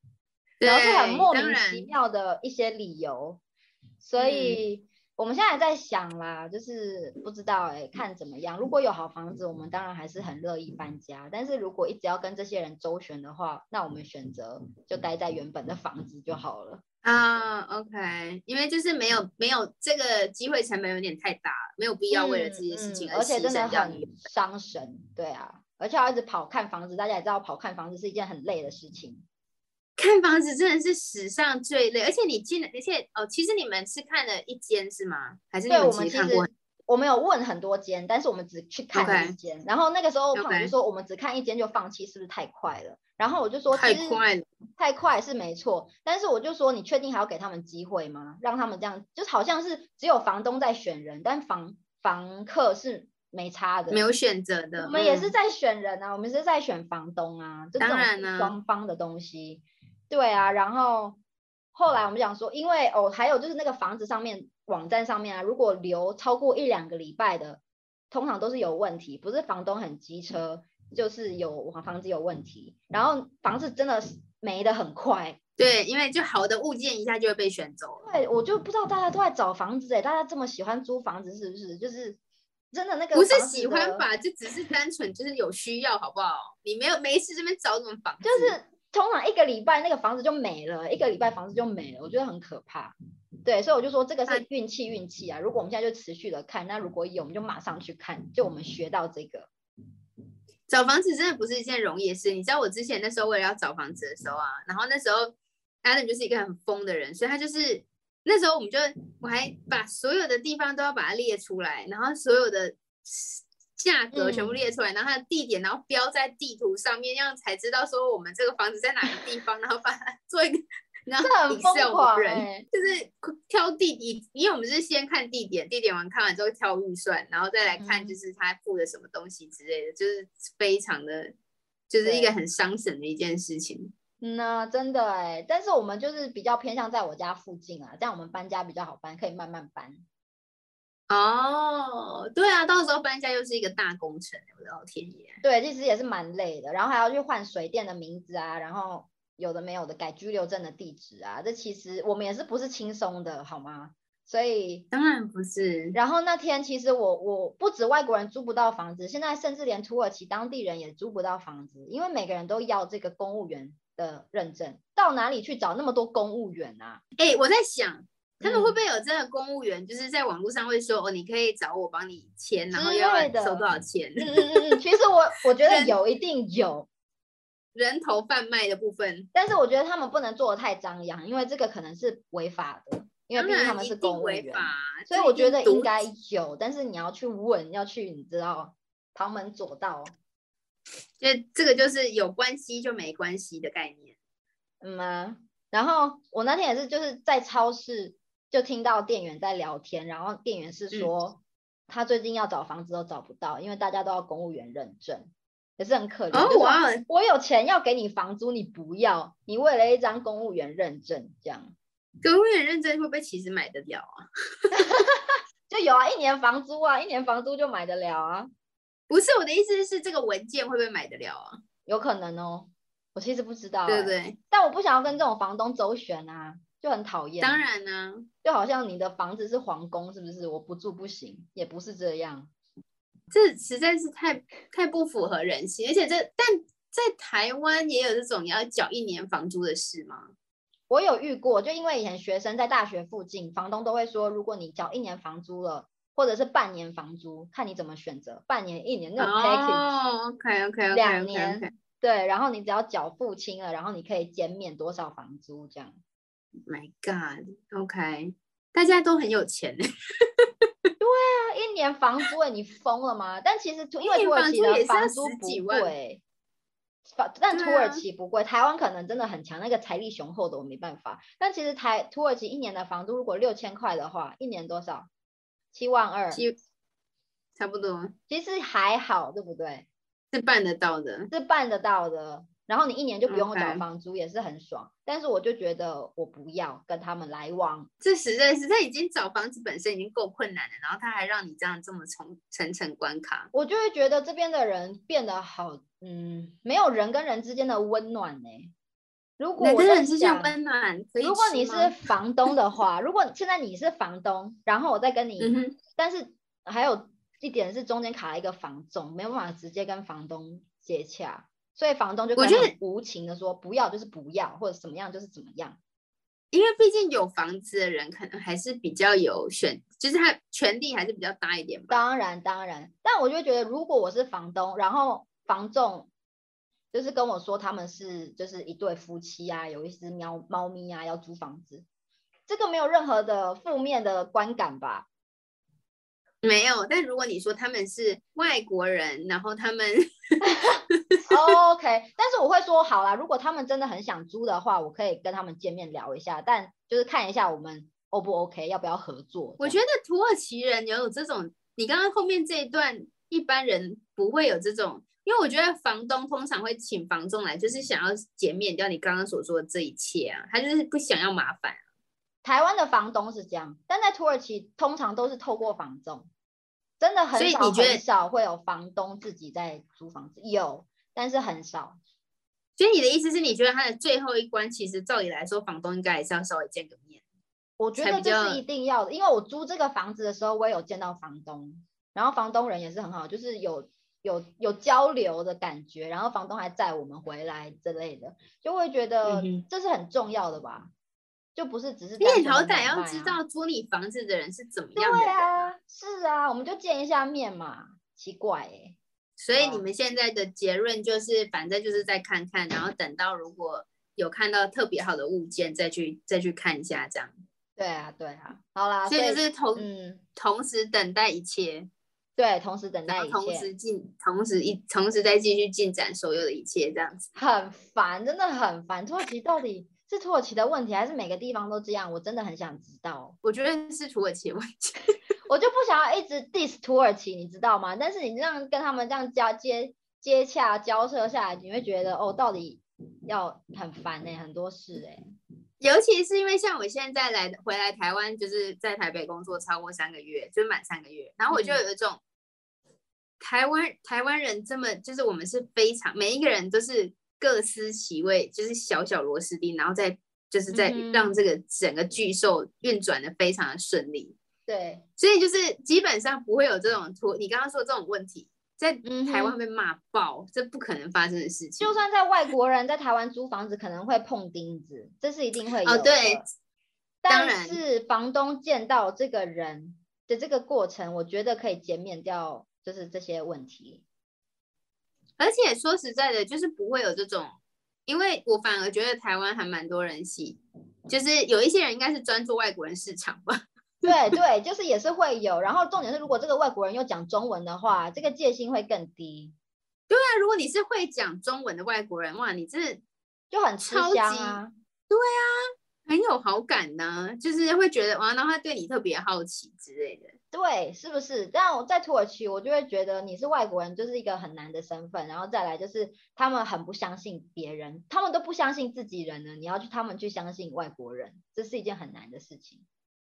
[0.58, 3.40] 然后是很莫名其妙的一些理由，
[3.98, 4.32] 所嗯。
[4.32, 8.58] 以我们现在还在想啦，就是不知道哎、看怎么样。
[8.58, 16.80] 如果有好房子，我们当然还是很乐意搬家，但是如果一直要跟这些人周旋的话，那我们选择就待在原本的房子就好了。
[17.02, 24.00] 啊，OK，因为就是没有没有这个机会成本有点太大了，没有必要为了这件事情嗯嗯而且牺真的很。
[24.30, 29.22] 伤神，对啊，而且要一直跑看房子，大家也知道跑看房子是一件很累的事情。
[29.96, 35.16] 看房子真的是史上最累，而且你进了，而且哦，其实你们是看了一间是吗？
[35.50, 36.46] 还是你对，们我们其实看过？
[36.86, 39.62] 我们有问很多间，但是我们只去看了一间。
[39.66, 42.98] 然后那个时候胖子 OK 就说我们只看一间就放弃，是不是太快了？
[43.16, 44.44] 然后我就说太快了，
[44.76, 48.36] 太快是没错，但是我就说你确定还要给他们机会吗？
[48.42, 53.90] 让他们这样，就是好像是只有房东在选人，但房房客是没差的。
[53.92, 54.84] 没有选择的。
[54.84, 57.88] 我们也是嗯在选人啊，我们是在选房东啊，这种
[58.36, 59.62] 双方的东西。
[60.08, 61.14] 对啊，然后
[61.72, 67.60] 后来我们讲说，因为哦，还有就是那个房子上面网站上面啊，如果留超过一两个礼拜的，
[68.10, 70.62] 通常都是有问题，不是房东很机车，
[70.94, 75.40] 就是有房子有问题，然后房子真的是没的很快。
[75.56, 78.12] 对，因为就好的物件一下就会被选走了。
[78.12, 81.78] 对，我就不知道大家都在找房子哎，大家这么喜欢租房子是不是？
[81.78, 82.16] 就是
[82.72, 86.36] 真的那个不是喜欢吧，就只是单纯就是有需要，好不好？
[86.64, 88.24] 你没有没事这边找什么房子？
[88.24, 92.94] 就是通常一个礼拜那个房子就没了，一个礼拜房子就没了，我觉得很可怕。
[93.44, 95.38] 对，所以我就说这个是运气，运气啊。
[95.38, 99.50] 如果我们现在就持续的看，那如果有，我们就马上去看，就我们学到这个。
[100.66, 102.30] 找房子真的不是一件容易的事。
[102.30, 105.34] 你知道我之前那时候为了要找房子的时候啊，然后那时候
[105.82, 107.84] Adam 就是一个很疯的人，所以他就是
[108.22, 108.78] 那时候我们就
[109.20, 112.74] 我还把所有的地方都要把它列出来，然后所有的
[113.76, 120.58] 价格全部嗯列出来，然后它的地点，然后标在地图上面，这样才知道说我们这个房子在哪个地方，然后把它 做一个。
[121.04, 123.12] 然后这很疯狂人、欸就是
[123.46, 131.34] 挑地点，因为我们是先看地点，地点完看完之后挑预算，然后再来看嗯就是他付的什么东西之类的，就是非常的，
[131.90, 133.92] 就是一个很伤神的一件事情。
[134.22, 139.94] 嗯呐、真的哎，但是我们就是比较偏向在我家附近啊，这样我们搬家比较好搬，可以慢慢搬。
[141.08, 145.26] 哦，对啊，到时候搬家又是一个大工程，我的老天爷！
[145.42, 153.90] 对，其实也是蛮累的，然后还要去换水电的名字啊，然后有的没有的改居留证的地址啊，这其实我们也是不是轻松的，好吗？
[154.24, 167.02] 所以，当然不是，然后那天其实我我不止外国人租不到房子，现在甚至连土耳其当地人也租不到房子，因为每个人都要这个公务员的认证，到哪里去找那么多公务员啊？
[167.18, 168.06] 哎、我在想。
[168.40, 174.12] 他们会嗯不会有真的公务员，就是在网络上会说哦，你可以找我帮你签，然后要收多少钱？
[174.16, 176.88] 嗯嗯嗯嗯，其实我我觉得有，一定有，
[177.72, 184.52] 人头贩卖的部分，但是我觉得他们不能做的太张扬，因为这个可能是违法的，因为当毕竟他们是公务员。
[185.06, 188.74] 所以我觉得应该有，但是你要去问，要去你知道
[189.14, 190.04] 旁门左道，
[191.18, 194.16] 就这个就是有关系就没关系的概念。
[194.80, 195.36] 嗯啊。
[195.70, 198.14] 然后我那天也是就是在超市
[198.54, 201.42] 就听到店员在聊天，然后店员是嗯说
[201.88, 205.26] 他最近要找房子都找不到，因为大家都要公务员认证，
[205.76, 206.38] 也是很可怜。
[206.38, 211.74] 哦就，说哇，我有钱要给你房租，你不要，你为了一张公务员认证这样。
[212.22, 214.30] 公务员认证会不会其实买得了啊？
[215.68, 218.46] 就有啊，一年房租啊，一年房租就买得了啊，
[219.08, 221.58] 不是我的意思是这个文件会不会买得了啊？
[221.86, 222.68] 有可能哦。
[223.14, 224.38] 我其实不知道、欸，对不对？
[224.48, 227.40] 但我不想要跟这种房东周旋啊，就很讨厌。
[227.40, 230.46] 当，然呢、就好像你的房子是皇宫，是不是？
[230.46, 232.46] 我不住不行，也不是这样。
[233.32, 236.46] 这实在是太太不符合人性，而且这但
[236.90, 240.28] 在台湾也有这种要缴一年房租的事吗？
[240.86, 251.78] 我有遇过，就因为以前学生在大学附近，房东都会说，如果你缴一年房租了，或者是半年房租，看你怎么选择，半年、一年那种 package，、哦，OK OK OK 两年。
[251.98, 255.94] 对，然后你只要缴付清了，然后你可以减免多少房租这样。
[256.66, 258.34] My God，OK，、
[258.72, 263.40] 大家都很有钱 对啊一年房租哎，你疯了吗？
[263.40, 266.22] 但其实土因为土耳其的房租不贵，
[267.16, 271.20] 房但土耳啊其不贵，台湾可能真的很强，那个财力雄厚的我没办法。
[271.38, 275.08] 但其实台土耳其一年的房租如果六千块的话，一年多少？
[275.72, 276.56] 七万二，七
[277.54, 279.88] 差不多其实还好，对不对？
[280.32, 281.28] 是办得到的。
[281.30, 282.44] 是办得到的。
[282.66, 284.90] 然后你一年就不用缴房租，也是很爽。
[285.04, 293.48] 但是我就觉得我不要跟他们来往，这实在是他已经找房子本身已经够困难了，然后他还让你这样这么重层层关卡。
[293.52, 298.48] 我就会觉得这边的人变得好，嗯，没有人跟人之间的温暖呢、
[299.36, 306.32] 如果人跟我在人之间温暖如果你是房东的话，如果现在你是房东，然后我再跟你，嗯，但是
[306.64, 315.78] 还有一点是中间卡了一个房仲，没有办法直接跟房东接洽，所以房东就我觉得很无情的说不要就是不要，或者怎么样就是怎么样。
[316.50, 321.96] 因为毕竟有房子的人可能还是比较有选，就是他权利还是比较大一点吧。
[321.96, 326.08] 当然当然，但我就觉得，如果我是房东，然后房仲
[326.92, 331.82] 就是跟我说他们是就是一对夫妻啊，有一只喵猫咪啊要租房子，
[332.46, 335.08] 这个没有任何的负面的观感吧？
[336.40, 339.84] 没有，但如果你说他们是外国人，然后他们
[341.36, 349.56] OK，但是我会说好啦，如果他们真的很想租的话，我可以跟他们见面聊一下，但就是看一下我们 O 不 OK，要不要合作？
[349.58, 361.74] 我觉得土耳其人有这种，你刚刚后面这一段一般人不会有这种，因为我觉得房东通常会请房仲来，就是想要减免掉你刚刚所说的这一切啊，他就是不想要麻烦。
[362.42, 366.26] 台湾的房东是这样，但在土耳其通常都是透过房仲。
[366.96, 371.96] 真的很少很少会有房东自己在租房子，有，但是很少。
[372.76, 377.22] 所以你的意思是你觉得他的最后一关，其实照理来说，房东应该还是要稍微见个面。
[377.76, 381.72] 我觉得这是一定要的，因为我租这个房子的时候，我也有见到房东，
[382.12, 383.88] 然后房东人也是很好，就是有
[384.22, 390.88] 有有交流的感觉，然后房东还载我们回来之类的，就会觉得这是很重要的吧。
[391.54, 395.18] 就不是只是，你好歹要知道租你房子的人是怎么样的。
[395.18, 397.86] 对啊，是啊，我们就见一下面嘛。
[398.16, 398.96] 奇怪哎，
[399.36, 407.30] 所以你们现在的结论就是，反正就是再看看，然后等到如果有看到特别好的物件，再去再去看一下这样。
[407.76, 409.76] 对啊，对啊，好啦，所以就是同
[410.34, 411.88] 同时等待一切。
[412.36, 417.30] 对，同时等待一切，同时进，同时一同时再继续进展所有的一切这样子。
[417.34, 419.06] 很烦，真的很烦。
[419.06, 419.88] 土耳其到底？
[420.10, 422.12] 是土耳其的问题，还是每个地方都这样？
[422.12, 423.36] 我真的很想知道。
[423.40, 424.76] 我觉得是土耳其的问题，
[425.54, 427.94] 我就不想要一直 diss 土耳其，你知道吗？
[427.94, 432.80] 但是你这样跟他们这样交接接洽交涉下来，你会觉得哦，到底
[433.28, 435.22] 要很烦哎，很多事哎。
[435.78, 442.20] 尤其是因为像我现在来回来台湾，就是在台北工作超过三个月，就满三个月，然后我就有一种
[443.38, 447.14] 台湾台湾人这么，就是我们是非常每一个人都是。
[447.36, 450.16] 各司其位，就是小小螺丝钉，然后再
[450.48, 454.34] 就是在让这个整个巨兽运转的非常的顺利。
[454.66, 458.94] 对，所以就是基本上不会有这种拖你刚刚说这种问题，在
[459.30, 461.86] 台湾被骂爆，这不可能发生的事情。
[461.86, 465.90] 就算在外国人在台湾租房子，可能会碰钉子，这是一定会有。
[465.90, 466.40] 哦，对，
[467.20, 469.94] 但是房东见到这个人
[470.26, 474.02] 的这个过程，我觉得可以减免掉，就是这些问题。
[475.36, 477.46] 而且说实在的，就是不会有这种，
[478.06, 480.58] 因为我反而觉得台湾还蛮多人喜，
[481.08, 483.66] 就是有一些人应该是专做外国人市场吧。
[484.04, 485.60] 对对，就是也是会有。
[485.60, 489.54] 然后重点是，如果这个外国人又讲中文的话，这个戒心会更低。
[490.06, 493.00] 对啊，如果你是会讲中文的外国人，哇，你这
[493.48, 494.70] 就很超级啊。
[495.08, 495.42] 对啊，
[496.06, 500.26] 很有好感呢，就是会觉得哇，然后他对你特别好奇之类的。
[500.50, 501.46] 对，是不是？
[501.46, 505.26] 但我在土耳其，我就会觉得你是外国人，就是一个很难的身份。
[505.26, 509.56] 然后再来就是他们很不相信别人，他们都不相信自己人呢。
[509.56, 512.84] 你要去他们去相信外国人，这是一件很难的事情。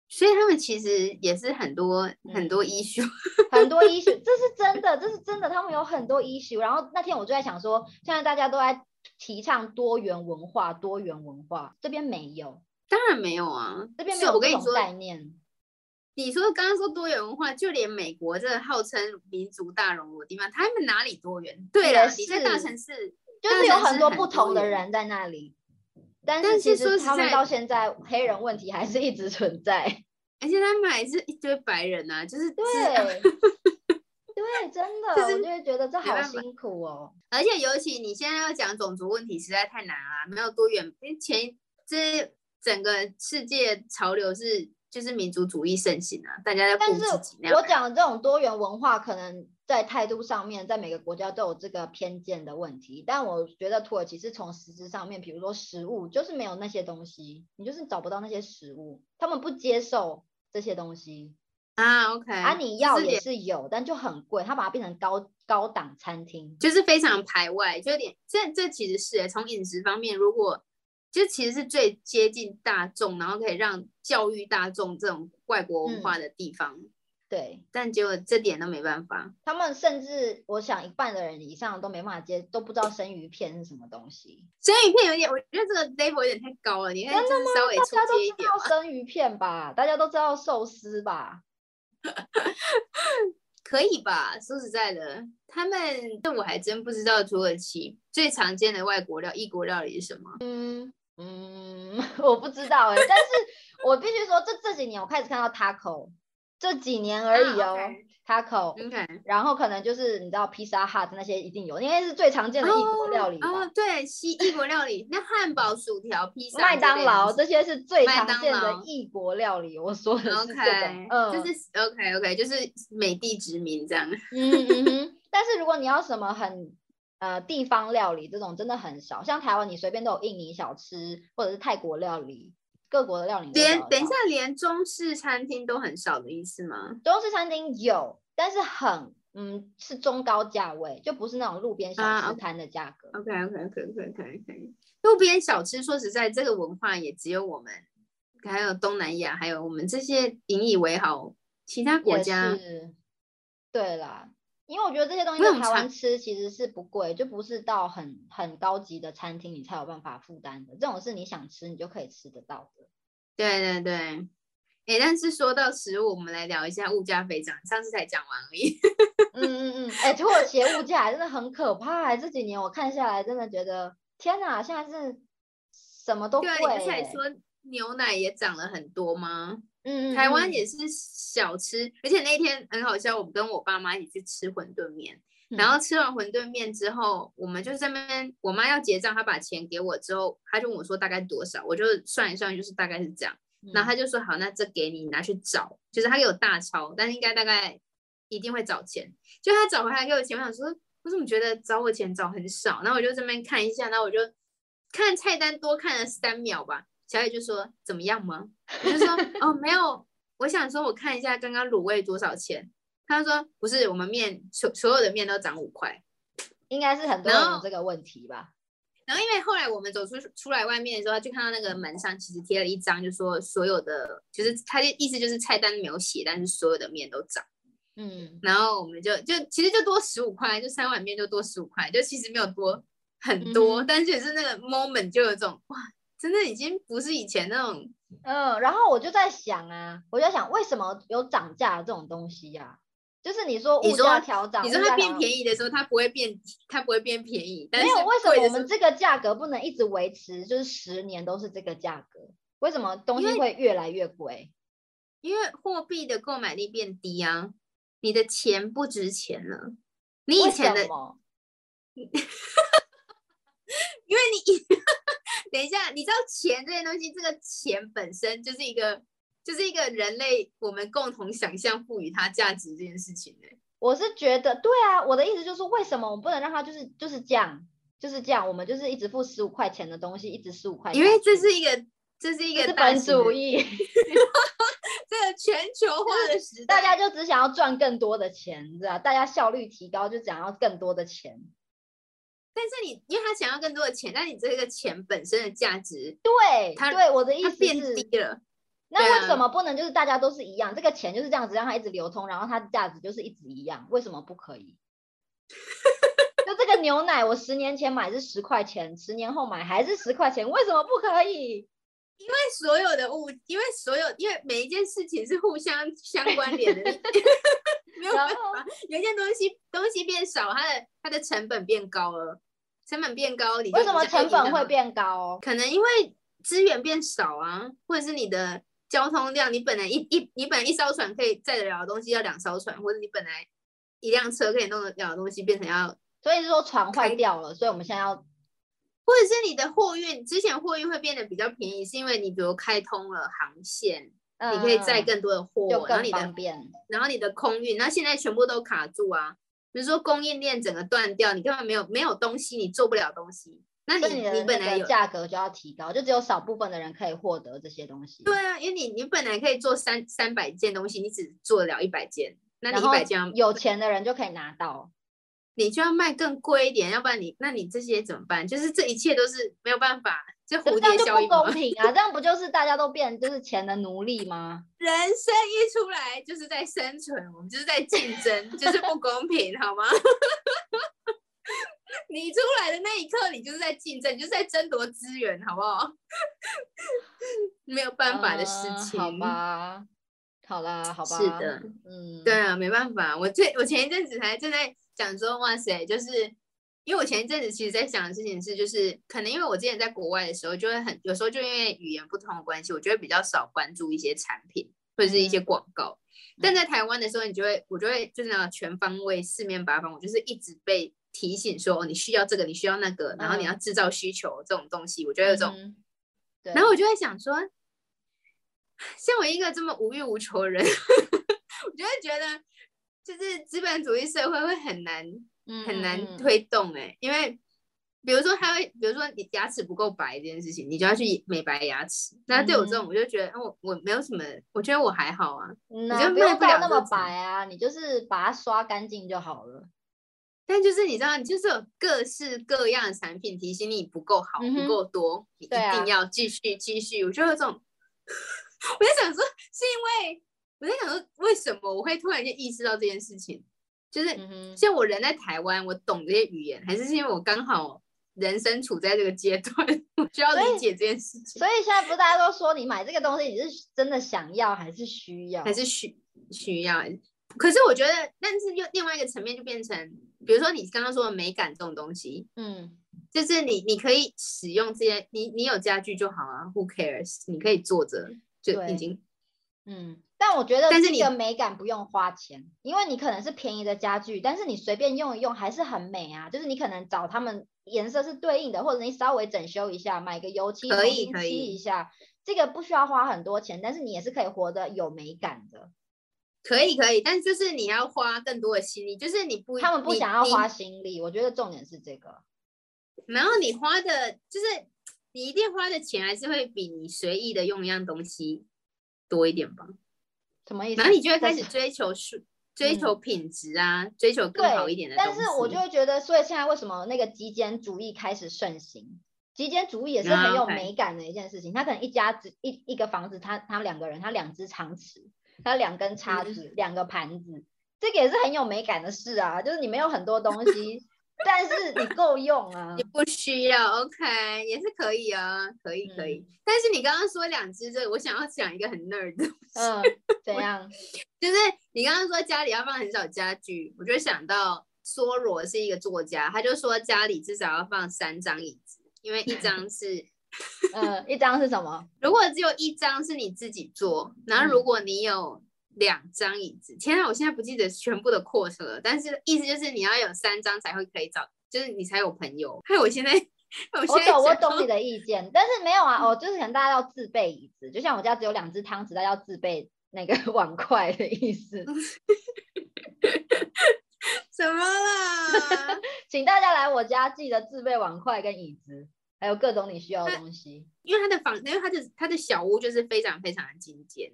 [0.10, 3.06] 所以他们其实也是很多很多 issue，
[3.52, 5.50] 很多 issue，这是真的，这是真的。
[5.50, 6.60] 他们有很多 issue。
[6.60, 8.82] 然后那天我就在想说，现在大家都在
[9.20, 15.34] 提倡多元文化，多元文化这边没有，当然没有啊，这边没有这种概念。
[16.15, 21.70] 你说刚刚说多元文化，就连美国这号称民族大熔炉的地方，他们哪里多元？
[21.72, 25.54] 对了，你在大城市就是有很多不同的人在那里，
[26.28, 29.86] 但是其实他们到现在黑人问题还是一直存在，
[30.42, 32.63] 而且他们还是一堆白人啊，就是对，
[33.16, 37.13] 对，真的，我就会觉得这好辛苦哦。
[37.30, 40.86] 而且尤其你现在要讲种族问题，实在太难了，没有多元。
[41.00, 41.56] 因为前
[41.88, 44.70] 这整个世界潮流是。
[44.90, 47.38] 就是民族主义盛行啊，大家在顾自己。
[47.54, 53.03] 我讲的这种多元文化，可能在态度上面，在每个国家都有这个偏见的问题。
[53.05, 61.36] 但我觉得土耳其是从实质上面，比如说食物，就是没有那些东西，你就是找不到那些食物，他们不接受这些东西
[61.76, 62.13] 啊。
[62.13, 68.15] OK，啊，你要也是有，但就很贵，他把它变成高高档餐厅，就是非常排外，就有点。
[68.28, 70.63] 这这其实是从饮食方面，如果。
[71.09, 76.78] 就其实是最接近大众，然后可以让教育大众这种外国文化的地方。
[77.30, 79.34] 对，但结果这点都没办法。
[79.43, 84.45] 他们甚至，我想一半的人以上都没办法接，都不知道生鱼片是什么东西。
[84.61, 86.93] 生鱼片有点，我觉得这个 level 有点太高了。
[86.93, 88.49] 你看，就是稍微出街一点。
[88.67, 91.41] 生鱼片吧，大家都知道寿司吧？
[93.63, 94.39] 可以吧？
[94.39, 95.78] 说实在的，他们
[96.23, 100.38] 这我还真不知道土耳其最常见的外国料、异国料理是什么。
[100.39, 100.93] 嗯。
[101.19, 103.23] 嗯， 我不知道哎、但是
[103.84, 106.11] 我必须说，这这几年我开始看到 taco，
[106.60, 113.47] 这几年而已啊哦、，OK taco，OK，然后可能就是你知道披萨 hut 那些一定有，因为是最常见的异国料理吧。
[113.47, 122.55] 哦，对，西异国料理，那汉堡、薯条、披萨、麦当劳这些是最常见的劳异国料理，我说的这种，嗯，就是 OK OK，就是
[122.91, 124.10] 美帝殖民这样。
[124.10, 126.76] 嗯嗯哼，但是如果你要什么很
[127.20, 132.53] 呃地方料理这种真的很少，像台湾你随便都有印尼小吃或者是泰国料理，
[132.90, 137.00] 各国的料理连等一下，连中式餐厅都很少的意思吗？
[137.04, 143.10] 中式餐厅有，但是很嗯是中高价位，就不是那种路边小啊吃摊的价格。
[143.20, 144.74] OK OK OK OK OK OK。
[145.04, 147.72] 路边小吃，说实在，这个文化也只有我们，
[148.44, 151.36] 还有东南亚，还有我们这些引以为豪，
[151.66, 152.58] 其他国家，
[153.72, 154.30] 对啦，
[154.68, 162.84] 因为我觉得这些东西在台湾吃其实是不贵，就不是到很很高级的餐厅你才有办法负担的，这种是你想吃你就可以吃得到的。
[163.36, 164.28] 对对对。
[164.86, 168.80] 哎，但是说到食物，我们来聊一下物价飞涨，上次才讲完而已。
[169.34, 175.20] 嗯嗯嗯，哎、土耳其物价真的很可怕、欸，这几年我看下来真的觉得天哪，现在是
[176.05, 177.11] 什么都对贵、啊，你不是还欸。
[177.11, 177.24] 说
[177.63, 179.57] 牛奶也涨了很多吗？
[179.88, 193.38] 嗯，嗯台湾嗯也是小吃，而且那一天很好笑，我跟我爸妈一起去吃馄饨面，然嗯后吃完馄饨面之后，我们就在那边，我妈要结账，她把钱给我之后，她就问我说大概多少，我就算一算，就是大概是这样，
[193.74, 197.80] 然后她就说好，那这给你，你拿去找，就是她给我大钞，但是应该大概
[198.28, 200.66] 一定会找钱，就她找回来给我钱，我想说
[201.04, 204.20] 我怎么觉得找我钱找很少，然后我就这边看一下，然后我就
[204.92, 208.49] 看菜单多看了三秒吧，小野就说怎么样吗？
[208.84, 209.08] 我就说
[209.41, 210.05] 哦没有，
[210.38, 212.72] 我想说我看一下刚刚卤味多少钱。
[213.08, 216.03] 他就说不是，我们面所所有的面都涨五块。
[216.68, 218.49] 应该是很多人有这个问题吧。
[219.05, 227.41] 然后因为后来我们走出出来外面的时候，就看到那个门上其实贴了一张，就说所有的就是他的意思就是菜单没有写，但是所有的面都涨。
[227.95, 232.84] 嗯，然后我们就就其实就多十五块，就三碗面就多十五块，就其实没有多
[233.22, 235.78] 很多，嗯但是也是那个 moment 就有种哇，
[236.20, 237.93] 真的已经不是以前那种
[238.24, 242.80] 嗯，然后我就在想啊，我就在想为什么有涨价这种东西呀、
[243.22, 252.32] 就是你说物你说价调涨，你说它变，便宜的时候，它不会变，它不会变便宜，但没是有为什么我们这个价格不能一直维持，就是十年都是这个价格？
[252.59, 254.51] 为什么东西会越来越贵？
[255.22, 257.51] 因为货币的购买力变低啊，
[257.99, 259.74] 你的钱不值钱了。
[260.26, 260.88] 你以前的？
[264.08, 264.58] 因为你
[265.51, 269.01] 等一下，你知道钱这些东西，这个钱本身就是一个，
[269.43, 273.47] 就是一个人类我们共同想象赋予它价值这件事情的、
[273.80, 277.68] 我是觉得，对啊，我的意思就是，为什么我们不能让它就是就是这样，
[277.99, 281.86] 就是这样，我们就是一直付十五块钱的东西，一直十五块钱，因为这是一个，
[282.20, 283.58] 这是一个资本主，义，
[285.10, 291.39] 这个全球化的时代，大家就只想要赚更多的钱，你知道，大家效率提高就想要更多的钱。
[292.58, 298.39] 但是你因为他想要更多的钱，但你这个钱本身的价值对，它对，我的意思是，低了。
[298.89, 304.76] 那为什么不能就是大家都是一样，这个钱就是这样子让它一直流通，然后它的价值就是一直一样，为什么不可以？
[306.47, 311.68] 就这个牛奶，我十年前买是十块钱，十年后买还是十块钱，为什么不可以？
[312.18, 316.84] 因为所有的物，因为所有，因为每一件事情是互相相关联的，
[317.99, 318.66] 没有办法。
[318.89, 322.39] 有一件东西东西变少，它的它的成本变高了，
[322.88, 324.64] 成本变高，你为什么成本会？
[324.66, 325.38] 变高？
[325.42, 333.46] 可能因为资源变少啊，或者是你的交通量，你本来一一你本来一艘船可以载得了的东西要两艘船，或者你本来
[334.00, 344.12] 一辆车可以弄得了的东西变成要所以是说船坏开掉了，所以我们现在要或者是你的货运，之前货运会变得比较便宜，是因为你比如开通了航线，
[344.54, 346.54] 你可以载嗯更多的货，就更然后你的。
[346.88, 349.36] 然后你的空运，那现在全部都卡住啊。
[349.78, 353.61] 比如说供应链整个断掉，你根本没有没有东西，你做不了东西。
[353.86, 358.23] 那你你本来有价格就要提高，就只有少部分的人可以获得这些东西。
[358.23, 364.89] 对啊，因为你你本来可以做三三百件东西，你只做得了一百件，那你一百件有钱的人就可以拿到。
[365.53, 368.47] 你就要卖更贵一点，要不然你那你这些怎么办？
[368.47, 371.54] 就是这一切都是没有办法，这蝴可是这样就不蝶效应吗公？
[371.54, 371.91] 平啊！
[371.91, 374.64] 这样不就是大家都变就是钱的奴隶吗？
[374.78, 379.84] 人生一出来就是在生存，我们就是在竞争，就是不公平，好吗？
[382.10, 385.91] 你出来的那一刻，你就是在竞争，你就是在争夺资源，好不好？
[387.66, 389.00] 没有办法的事嗯情。
[389.00, 389.86] 好吧，
[390.48, 391.18] 好啦，好吧。
[391.18, 393.18] 是的，嗯，对啊，没办法。
[393.18, 396.34] 我最我前一阵子还正在讲说，哇塞，就是
[396.88, 406.00] 因为我前一阵子其实在想的事情是，就是可能因为我之前在国外的时候，就会很有时候就因为语言不同的关系，我觉得比较少关注一些产品或者是一些广告。
[406.42, 415.76] 但在台湾的时候，你就会我就会就是那全方位、四面八方，我就是一直被提醒说，哦，你需要这个，你需要那个，然后你要制造需求这种东西，我觉得有种，
[416.44, 417.36] 然后我就会想说，
[418.98, 422.42] 像我一个这么无欲无求的人， 我就会觉得，
[423.04, 425.06] 就是资本主义社会会很难。
[425.66, 427.39] 很难推动哎，因为
[428.04, 432.16] 比如说他会，比如说你牙齿不够白这件事情，你就要去美白牙齿。
[432.28, 434.24] 那对我这种，我就觉得，我我没有什么，
[434.54, 435.50] 我觉得我还好啊。
[435.68, 439.68] 你就不用到那么白啊，你就是把它刷干净就好了。
[440.45, 447.04] 但就是你知道，你就是有各式各样的产品提醒你不够好，不够多，你一定要继续继续。
[447.04, 449.22] 我就有这种， 我在想说，
[449.52, 450.24] 是因为
[450.60, 453.43] 我在想说，为什么我会突然间意识到这件事情？
[453.90, 454.10] 就是
[454.56, 457.82] 像我人在台湾，我懂这些语言，还是因为我刚好
[458.16, 461.40] 人生处在这个阶段，我需要理解这件事情。
[461.40, 465.44] 所以现在不是大家都说你买这个东西，你是真的想要还是需要？
[465.44, 465.98] 还是需
[466.32, 466.84] 需要？
[467.38, 469.92] 可是我觉得，但是又另外一个层面就变成，
[470.26, 472.78] 比如说你刚刚说的美感这种东西，嗯，
[473.12, 477.24] 就是你你可以使用这些，你你有家具就好啊，Who cares？
[477.28, 478.12] 你可以坐着
[478.42, 479.02] 就已经，
[479.66, 480.02] 嗯。
[480.18, 486.30] 但我觉得这个美感不用花钱，因为你可能是便宜的家具，但是你随便用一用还是很美啊。
[486.30, 491.91] 就是你可能找他们颜色是对应的，或者你稍微整修一下，买个油漆重新漆一下，
[492.26, 495.70] 这个不需要花很多钱，但是你也是可以活得有美感的。
[496.43, 502.24] 可以可以，但就是你要花更多的心力，就是你不他们不想要花心力，我觉得重点是这个。
[503.05, 504.65] 然后你花的，就是
[505.11, 508.45] 你一定花的钱还是会比你随意的用一样东西
[509.07, 509.68] 多一点吧。
[510.48, 510.82] 什么意思？
[510.82, 512.18] 然后你就会开始追求数，
[512.56, 519.00] 追求品质啊，追求更好一点的但是我就会觉得，所以现在为什么那个极简主义开始盛行？
[519.34, 521.54] 极简主义也是很有美感的一件事情。
[521.54, 525.12] 他可能一家子一一个房子，他他两个人，他两只长尺，
[525.43, 527.45] 他两根叉子，两个盘子，
[527.80, 529.43] 这个也是很有美感的事啊。
[529.43, 530.87] 就是你没有很多东西。
[531.26, 536.26] 但是你够用啊，你不需要，OK，也是可以啊，可以可以。
[536.45, 539.82] 但是你刚刚说两只这个，我想要讲一个很 nerd 的，嗯，
[540.24, 540.70] 怎样？
[541.20, 541.36] 就是
[541.74, 550.05] 你刚刚说家里要放很少家具，我就想到梭罗是一个作家，他就说家里至少要放三张椅子，因为一张 是，
[550.74, 551.89] 嗯，一张是什么？
[551.99, 555.41] 如果只有一张是你自己坐，然后如果你有。
[555.78, 557.07] 两张椅子，天啊！
[557.07, 562.59] 我现在不记得全部的过程了，但是意思就是你要有三张才会可以找，就是你才有朋友。
[562.65, 563.11] 还有我现在，
[563.73, 571.63] 我懂，我懂你的意见，但是没有啊，哦，就是可能大家要自备椅子，就像我家只有两只汤匙，大家要自备那个 碗筷的意思。
[574.36, 575.80] 什么啦？
[576.09, 578.88] 请大家来我家，记得自备碗筷跟椅子，
[579.19, 580.67] 还有各种你需要的东西。
[580.84, 584.11] 因为他的房，因为他的他的小屋就是非常非常的精简。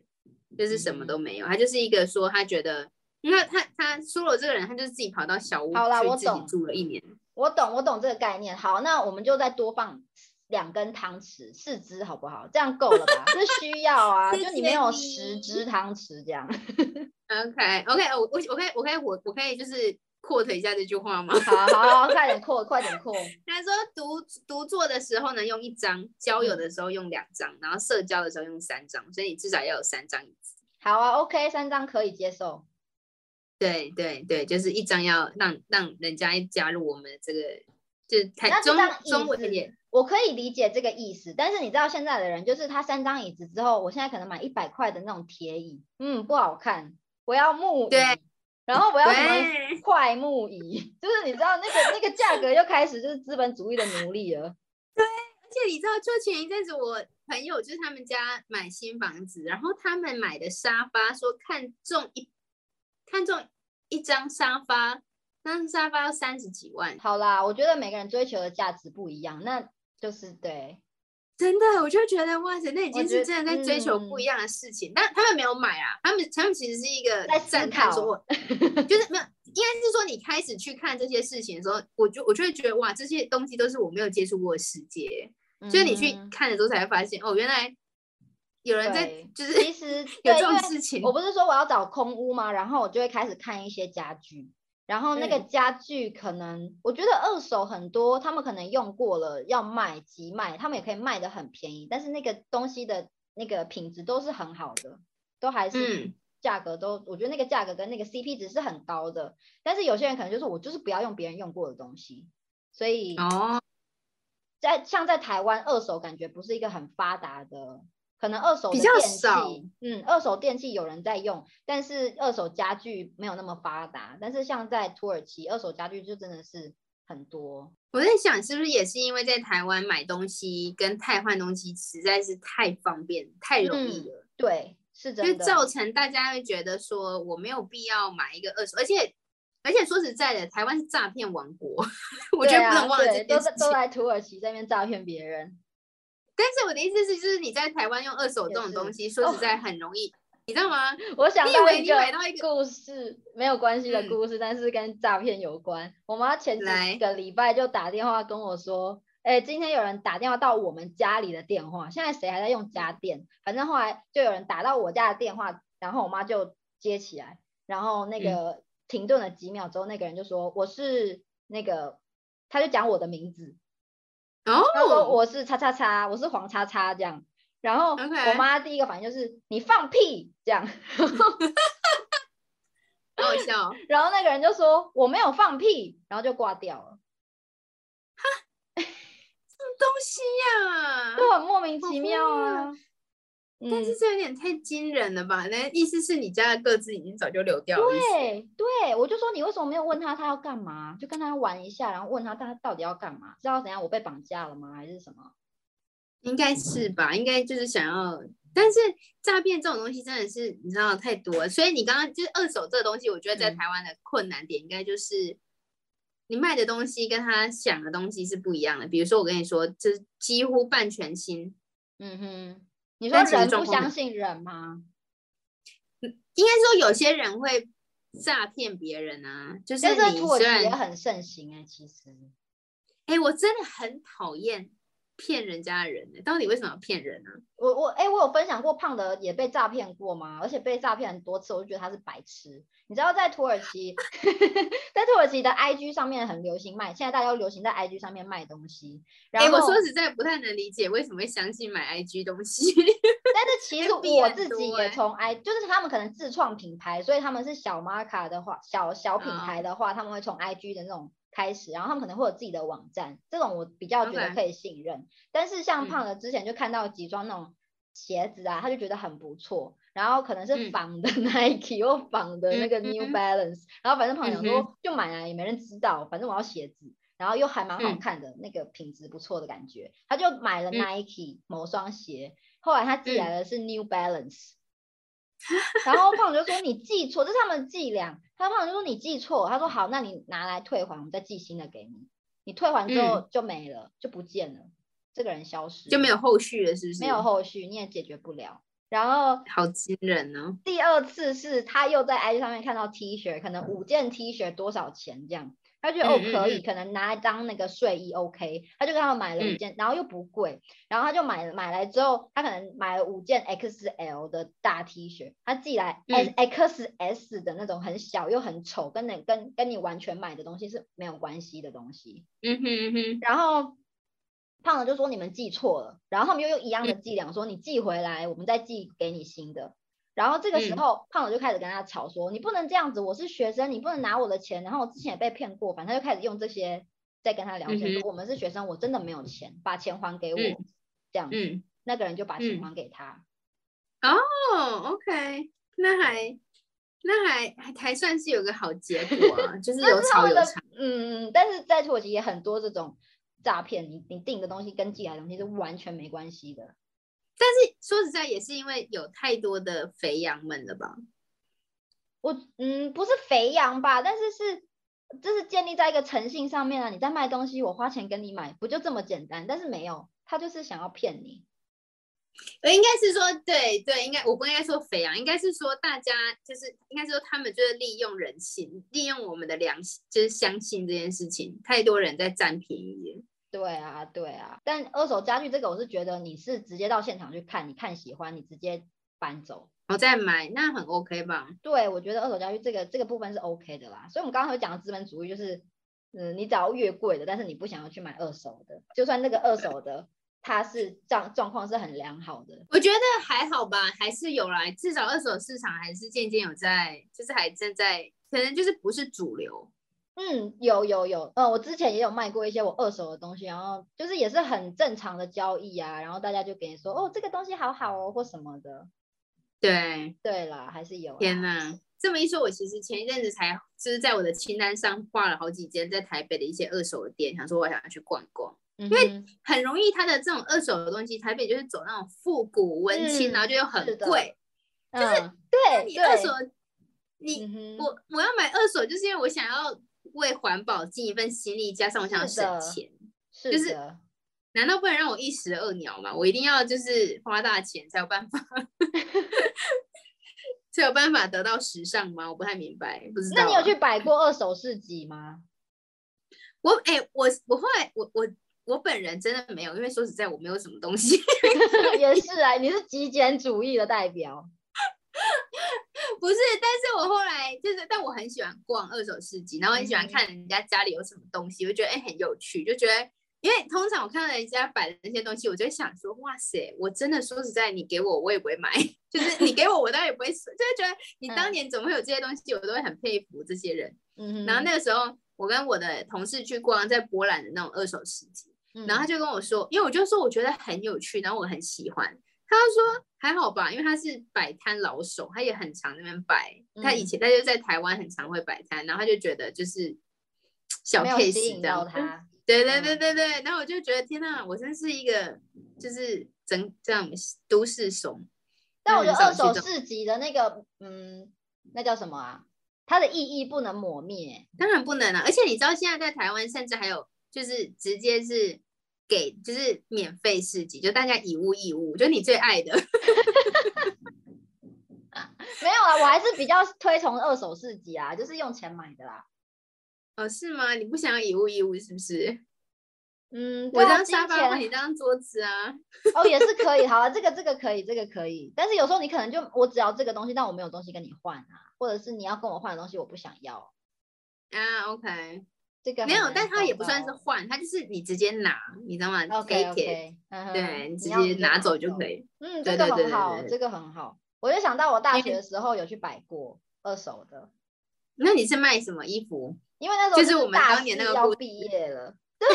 [0.57, 2.89] 就是什么都没有，他就是一个说他觉得，
[3.21, 7.01] 因为他他说了这个人，他就是自己跑到小屋去自己住了一年。
[7.33, 8.55] 我懂，我懂这个概念。
[8.55, 10.03] 好，那我们就再多放
[10.47, 12.47] 两根汤匙，四支好不好？
[12.51, 13.25] 这样够了吧？
[13.33, 16.47] 这需要啊， 就你没有十支汤匙这样。
[17.27, 19.97] OK OK，我我我可以我可以我我可以就是。
[20.23, 21.33] Quote 一下这句话吗？
[21.45, 23.29] 好好，快点 quote，快点 quote。
[23.45, 29.11] 他说独独坐的时候呢，用一张；交友的时候用两张，然后社交的时候用三张。
[29.13, 30.55] 所以你至少要有三张椅子。
[30.81, 32.65] 好啊，OK，三张可以接受。
[33.59, 37.39] 对对对，就是一张要让让人家加入我们这个，
[38.07, 41.33] 就是台中中文也，我可以理解这个意思。
[41.37, 47.95] 但是你知道现在的人，就是他三张椅子之后，我现在可能买一百块的那种铁椅，嗯，不好看，我要木椅。
[48.65, 54.55] 然后我要什么 快木椅，就是你知道那个那个价格又开始就是资本主义的奴隶了。
[54.95, 62.29] 对，而且你知道，就前一阵子我朋友就是他们家买新房子，然后他们买的沙发说看中一
[63.05, 63.47] 看中
[63.89, 65.01] 一张沙发，
[65.43, 66.97] 那张沙发要三十几万。
[66.99, 69.67] 好啦，我觉得每个人追求的价值不一样，那
[69.99, 70.79] 就是对。
[71.35, 74.91] 真的，我就觉得哇塞，那已经是真的在追求不一样的事情。
[74.95, 85.31] 但他们没有买啊，他们他们其实是一个在赞叹说，就是没有，应该是说你开始去看这些事情的时候，我就我就会觉得哇，这些东西都是我没有接触过的世界。
[85.71, 87.73] 就是你去看的时候才会发现，哦，原来
[88.63, 91.01] 有人在，就是其实有这种事情。
[91.01, 92.51] 我不是说我要找空屋吗？
[92.51, 94.51] 然后我就会开始看一些家具。
[94.85, 104.99] 然后那个家具可能，我觉得二手很多，他们可能用过了要卖急卖，他们也可以卖的很便宜，但是那个东西的那个品质都是很好的，
[105.39, 109.37] 都还是价格都，我觉得那个价格跟那个 CP 值是很高的。
[109.63, 112.27] 但是有些人可能就是我就是不要用别人用过的东西，
[112.73, 113.61] 所以哦，
[114.59, 117.81] 在像在台湾，二手感觉不是一个很发达的，
[118.23, 124.17] 可能二手的比较电少器，嗯，二手电器有人在用，但是二手家具没有那么发达。
[124.21, 126.73] 但是像在土耳其，二手家具就真的是
[127.05, 127.73] 很多。
[127.91, 135.35] 我在想是不是也是因为在台湾买东西跟太换东西实在是太方便、太容易嗯了，对，是的。
[135.35, 139.13] 造成大家会觉得说我没有必要买一个二手，而且
[139.63, 141.85] 而且说实在的，台湾是诈骗王国，
[142.39, 143.71] 我觉得不能忘了这对都在都件事情。
[143.73, 145.59] 在土耳其在那边诈骗别人。
[146.35, 150.11] 但是我的意思是，就是你在台湾用二手这种东西，说实在很容易，
[150.45, 150.91] 你知道吗？
[151.17, 151.95] 我想到一个
[152.41, 155.93] 故事，没有关系的嗯故事，但是跟诈骗有关。
[156.05, 163.25] 我妈前来几个礼拜就打电话跟我说，哎、今天有人打电话到我们家里的电话，现在谁还在用家电？
[163.45, 171.99] 反正后来就有人打到我家的电话，然后我妈就接起来，然后那嗯个停顿了几秒之后，那个人就说我是那个，
[172.49, 173.55] 他就讲我的名字，
[174.73, 177.23] 他说哦，我是叉叉叉，我是黄叉叉这样。
[177.61, 180.67] 然后我妈第一个反应就是你放屁这样，
[183.15, 186.97] 好好笑哦，然后那个人就说我没有放屁，然后就挂掉了，
[188.17, 188.29] 哈，
[188.75, 192.73] 什么东西呀、都很莫名其妙啊。
[193.63, 195.47] 嗯但是，这有点太惊人了吧？
[195.47, 197.89] 那意思是你家的各自已经早就流掉了。
[197.89, 205.31] 对对，我就说你为什么没有问他他要干嘛，就跟他玩一下，然后问他他到底要干嘛，知道怎样我被绑架了吗，还是什么？
[206.21, 207.15] 应该是吧？
[207.15, 208.21] 应该就是想要，
[208.53, 208.79] 但是
[209.21, 215.37] 诈骗这种东西真的是你知道太多了，所以你刚刚就是二手这个东西，我觉得在嗯台湾的困难点应该就是
[216.27, 218.87] 你卖的东西跟他想的东西是不一样的。
[218.87, 221.53] 比如说我跟你说，这几乎半全新，
[221.99, 222.61] 嗯哼，
[223.03, 224.81] 你说人不相信人吗？
[226.35, 227.69] 应该说有些人会
[228.23, 232.15] 诈骗别人啊，就是你虽然也很盛行哎、其实。
[233.05, 234.71] 哎、我真的很讨厌
[235.15, 240.39] 骗人家的人、欸，到底为什么要骗人呢、我我哎、我有分享过胖的也被诈骗过吗？
[240.41, 242.63] 而且被诈骗很多次，我就觉得他是白痴。
[242.87, 243.95] 你知道在土耳其，
[244.93, 249.01] 在土耳其的 IG 上面很流行卖，现在大家都流行在 IG 上面卖东西。
[249.31, 252.73] 哎、然后，我说实在不太能理解为什么会相信买 IG 东西。
[252.75, 265.07] 但是其实我自己也欸从 I，就是他们可能自创品牌，所以他们是小 marca 的话，小小品嗯牌的话，他们会从 IG 的那种开始，然后他们可能会有自己的网站，这种我比较觉得可以信任。
[265.31, 265.87] 但是像嗯。
[265.87, 267.55] 胖的之前就看到几双那种
[267.93, 270.71] 鞋子啊，他就觉得很不错，然后可能是嗯。
[270.71, 273.11] 仿的 Nike 或仿的那个嗯 New 嗯。
[273.11, 276.93] Balance，然后反正胖想嗯说就买来也没人知道，反正我要鞋子。
[277.15, 278.01] 然后又还蛮好嗯。
[278.01, 280.87] 看的，那个品质不错的感觉，他就买了嗯。
[280.93, 283.37] Nike 某双鞋，后来他寄来嗯。
[283.37, 284.53] 的是 New Balance，、
[285.85, 288.19] 然后胖子就说你记错，这是他们的伎俩。
[288.37, 292.07] 他胖子就说你记错，他说好，那你拿来退还，我们再寄新的给你。
[292.43, 294.61] 你退还之后就没了，就不见了，
[295.13, 296.99] 这个人消失就没有后续了，是不是？
[297.01, 298.61] 没有，后续，你也解决不了。
[298.89, 300.57] 然后好惊人哦。
[300.63, 306.63] 第二次是他又在 IG 上面看到 T 恤，可能五件 T 恤多少钱这样，他觉得哦可以，嗯。
[306.63, 309.57] 可能拿来当那个睡衣 OK，他就跟他们买了五嗯。
[309.57, 316.33] 件，然后又不贵，然后他就买了买来之后，他可能买了五件 XL 的大 T 恤，他寄来嗯。
[316.33, 323.75] XS 的那种很小又很丑，跟那跟跟你完全买的东西是没有关系的东西，嗯哼嗯哼，然后
[324.63, 329.73] 胖了就说你们寄错了，然后他们又用一嗯样的伎俩说你寄回来，我们再寄给你新的。
[330.13, 334.63] 然后这个时嗯候，胖子就开始跟他吵说，你不能这样子，我是学生，你不能拿我的钱。
[334.63, 336.85] 然后我之前也被骗过，反正他就开始用这些
[337.23, 340.65] 在跟他聊天，嗯说我们是学生，我真的没有钱，把钱还给我，嗯
[341.11, 341.35] 这样子。
[341.35, 343.23] 嗯，那个人就把钱嗯还给他。
[344.01, 346.37] 哦，OK，那还
[347.03, 350.61] 那还还还算是有个好结果啊，就是有吵有吵。
[350.77, 352.97] 嗯，但是在土耳其也很多这种
[353.43, 356.75] 诈骗，你你订的东西跟寄来的东西是完全没关系的。
[357.37, 360.95] 但是说实在，也是因为有太多的肥羊们了吧？
[362.21, 364.63] 我嗯不是肥羊吧，但是是
[365.21, 366.89] 这是建立在一个诚信上面啊。
[366.89, 369.45] 你在卖东西，我花钱跟你买，不就这么简单？
[369.45, 371.43] 但是没有，他就是想要骗你。
[372.61, 376.13] 呃，应该是说，对对，应该我不应该说肥羊，应该是说大家
[376.43, 383.21] 就是应该说他们就是利用人性，利用我们的良心，就是相信这件事情，太多人在占便宜了。
[383.53, 384.59] 对啊，对啊。
[384.63, 388.83] 但二手家具这个，我是觉得你是直接到现场去看，你看喜欢，你直接
[389.19, 389.69] 搬走。
[389.89, 391.47] 我再买，那很 OK 吧？
[391.61, 394.07] 对，我觉得二手家具这个这个部分是 OK 的啦。
[394.09, 395.61] 所以我们刚刚有讲的资本主义，就是
[396.13, 400.07] 嗯，你只要越贵的，但是你不想要去买二手的，就算那个二手的
[400.41, 402.65] 它是状状况是很良好的。
[402.69, 409.71] 我觉得还好吧，还是有啦，至少二手市场还是渐渐有在，就是还正在，可能就是不是主流，
[410.15, 418.87] 嗯，有有有，嗯，我之前也有卖过一些我二手的东西，然后就是也是很正常的交易啊，然后大家就给你说，哦，这个东西好好哦，或什么的。
[419.59, 421.17] 对，对啦，还是有。
[421.17, 434.37] 天哪，这么一说，我其实前一阵子才就是在我的清单上挂了好几间在台北的一些二手的店，想说我想要去逛逛，因为很容易它的这种二手的东西，台北就是走那种复古文青，然后就又很贵，
[434.91, 436.29] 就是对你二手，
[437.17, 439.81] 你我我要买二手，就是因为我想要。
[440.13, 442.89] 为环保尽一份心力，加上我想要省钱，
[443.51, 443.75] 就是
[444.53, 446.15] 难道不能让我一石二鸟吗？
[446.15, 448.39] 我一定要就是花大钱才有办法，
[450.71, 452.29] 才有办法得到时尚吗？
[452.29, 453.35] 我不太明白，不知道。
[453.37, 455.41] 那你有去摆过二手市集吗？
[456.61, 458.27] 我哎，我我后来我我
[458.65, 461.19] 我本人真的没有，因为说实在我没有什么东西。
[461.99, 464.47] 也是啊， 你是极简主义的代表。
[466.23, 473.09] 不是，但是我后来就是，但我很喜欢逛二手市集，然后很喜欢看人家家里有什么东西，我觉得哎很有趣，就觉得，
[473.41, 478.71] 因为通常我看到人家摆的那些东西，我就想说，哇塞，我真的说实在，你给我我也不会买，
[479.11, 480.47] 就是你给我我当然也不会，就是
[480.77, 483.93] 觉得你当年怎么会有这些东西，我都会很佩服这些人。
[484.15, 488.49] 嗯，然后那个时候我跟我的同事去逛在波兰的那种二手市集，
[488.87, 492.17] 然后他就跟我说，因为我就说我觉得很有趣，然后我很喜欢。
[492.53, 496.61] 他说还好吧，因为他是摆摊老手，他也很常那边摆。
[496.81, 499.97] 他以前他就在台湾很常会摆摊，然后他就觉得就是
[500.83, 501.89] 小 case 这样。
[502.45, 505.39] 对对对对对，然后我就觉得天哪，我真是一个
[505.79, 507.09] 就是整这样
[507.47, 508.27] 都市怂。
[508.83, 511.31] 但我觉得二手市集的那个嗯，
[511.73, 512.43] 那叫什么啊？
[512.85, 514.45] 它的意义不能抹灭。
[514.57, 518.59] 当然不能啊，而且你知道现在在台湾甚至还有就是直接是。
[519.07, 522.73] 给就是免费市集，就大家以物易物，就你最爱的。
[525.61, 529.25] 没有啊，我还是比较推崇二手市集啊，就是用钱买的啦。
[530.15, 530.73] 哦，是吗？
[530.73, 532.43] 你不想要以物易物是不是？
[533.31, 535.73] 嗯，我当沙发换你当桌子啊。
[536.13, 536.85] 哦，也是可以。
[536.85, 538.51] 好了，这个这个可以，这个可以。
[538.55, 543.73] 但是有时候你可能就我只要这个东西，但我没有东西跟你换啊，或者是你要跟我换的东西我不想要。
[544.51, 545.45] 啊，OK。
[545.83, 548.55] 这个没有，但它也不算是换，它就是你直接拿，
[548.85, 550.15] 你知道吗？OK OK，
[550.53, 552.25] 对你直接拿走就可以。
[552.39, 554.17] 嗯，这个很好，这个很好。
[554.39, 557.49] 我就想到我大学的时候有去摆过二手的。
[558.15, 559.57] 那你是卖什么衣服？
[559.79, 562.15] 因为那时候就是我们当年那个要毕业了。
[562.39, 562.47] 对。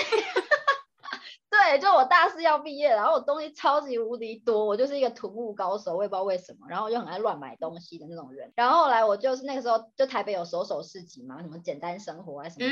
[1.50, 8.52] 对，就我大四要毕业，然后我东西超级无敌多，我就是一个土木高手，我也不知道为什么，然后我就很爱乱买东西的那种人。
[8.54, 12.70] 然后后来我就是那个时候，就台北有手手市集嘛，什么简单生活啊什么。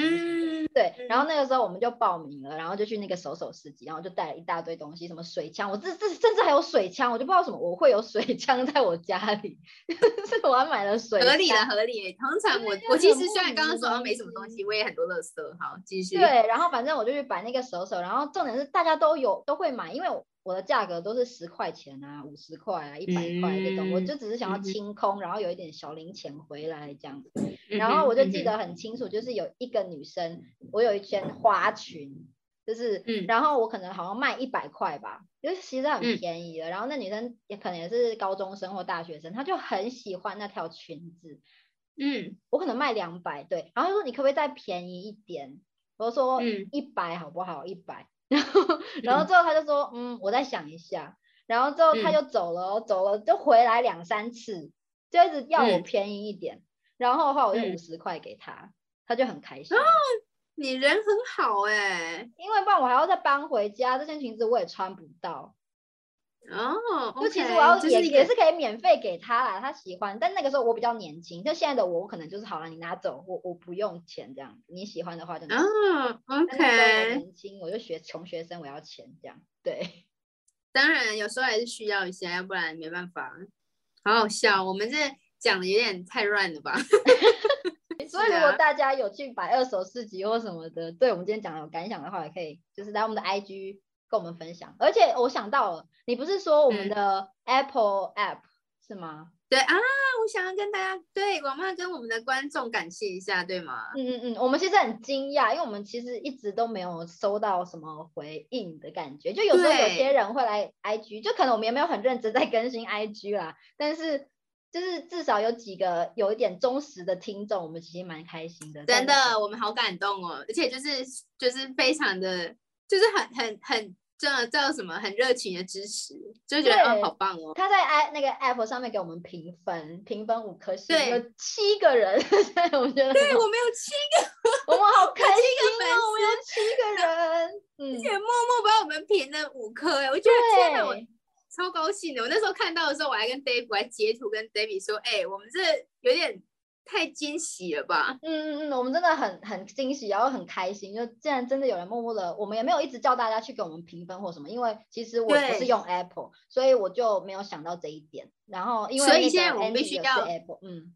[0.75, 9.59] 对，然后那个时候我们就报名了，然后就去那个手手市集，然后就带了一大堆东西，什么水枪，我这这甚至还有水枪，我就不知道什么我会有水枪在我家里，
[9.89, 11.19] 是我还买了水。
[11.25, 15.57] 合理的合理，通常我我其实虽然刚刚说没什么东西，我也很多乐色。
[15.59, 16.17] 好，继续。
[16.17, 19.43] 对，然后反正我就去摆那个手手，然后重点是大家都有。
[19.47, 20.09] 都会买，因为
[20.43, 27.31] 我的价格都是十块钱啊、五十块啊、一百块这种，我就只是想要清空，然后有一点小零钱回来这样子。
[27.69, 30.43] 然后我就记得很清楚，就是有一个女生，
[30.73, 32.29] 我有一件花裙，
[32.65, 36.71] 就是，然后我可能好像卖一百块吧，就是其实很便宜的。
[36.71, 41.41] 然后那女生也可能也是高中生或大学生，她就很喜欢那条裙子，
[41.99, 45.61] 嗯，我可能卖两百，对，然后就说你可不可以再便宜一点？
[45.97, 47.67] 我说嗯一百好不好？
[47.67, 48.07] 一百。
[48.29, 48.61] 然后，
[49.03, 51.17] 然后之后他就说，嗯，我再想一下。
[51.47, 54.71] 然后之后他就走了，走了就回来两三次，
[55.11, 56.63] 就一直要我便宜一点。
[56.97, 58.73] 然后的话，我就五十块给他，
[59.07, 59.77] 他就很开心。
[60.55, 61.03] 你人很
[61.37, 65.56] 好哎，因为不然我还要再搬回家，这件裙子我也穿不到。
[66.51, 70.19] 哦，就其实我要也也是可以免费给他啦，他喜欢。
[70.19, 74.73] 但那个时候我比较年轻，就现在的我，我可能就是好了，你拿走，我我不用钱这样子。
[74.73, 75.61] 你喜欢的话就拿。
[75.61, 77.17] 哦，OK。
[77.19, 79.41] 年轻我就学穷学生，我要钱这样。
[79.63, 80.07] 对，
[80.73, 83.33] 当然有时候还是需要一下，要不然没办法。
[84.05, 84.97] 好好笑，我们这
[85.39, 86.77] 讲的有点太乱了吧？
[88.09, 93.81] 所以如果大家有去摆二手市集或什么的，对我们今天讲有感想的话，也可以就是来我们的 IG。
[94.09, 98.41] 跟我们分享，而且我想到了，你不是说我们的 Apple App
[98.87, 99.31] 是吗？
[99.49, 103.93] 对啊，我想要跟大家对王妈跟我们的观众感谢一下，对吗？
[103.97, 114.29] 嗯嗯嗯，我们其实很惊讶，因为我们其实一直都没有收到什么回应的感觉，就有时候有些人会来 IG，就可能我们也没有很认真在更新 IG 啦，但是
[114.73, 118.85] 就是至少有几个有一点忠实的听众，我们其实蛮开心的。
[118.85, 121.05] 真的，我们好感动哦，而且就是
[121.39, 122.57] 就是非常的。
[122.89, 126.15] 就是很很很这叫什么很热情的支持，
[126.47, 127.53] 就觉得哦好棒哦。
[127.55, 132.15] 他在 i 那个 app 上面给我们评分，评分五颗星，有七个人，
[132.73, 140.95] 我觉得对我们有七个，我们好开七心个粉哦，我们有七个人，嗯而，且默默把我们评了五颗，哎，我觉得天哪，我，
[141.55, 142.23] 超高兴的。
[142.23, 145.61] 我那时候看到的时候，我还跟 Dave 我还截图跟 David 说，哎、我们这
[146.01, 146.43] 有点
[146.87, 148.17] 太惊喜了吧？
[148.23, 158.31] 嗯嗯嗯，我们真的很很惊喜，然后很开心，就竟然真的有人默默的，我们也没有一直叫大家去给我们评分或什么，因为其实我不是用 Apple，所以我就没有想到这一点。
[158.47, 160.95] 然后因为所以现在我们必须要是 Apple，嗯，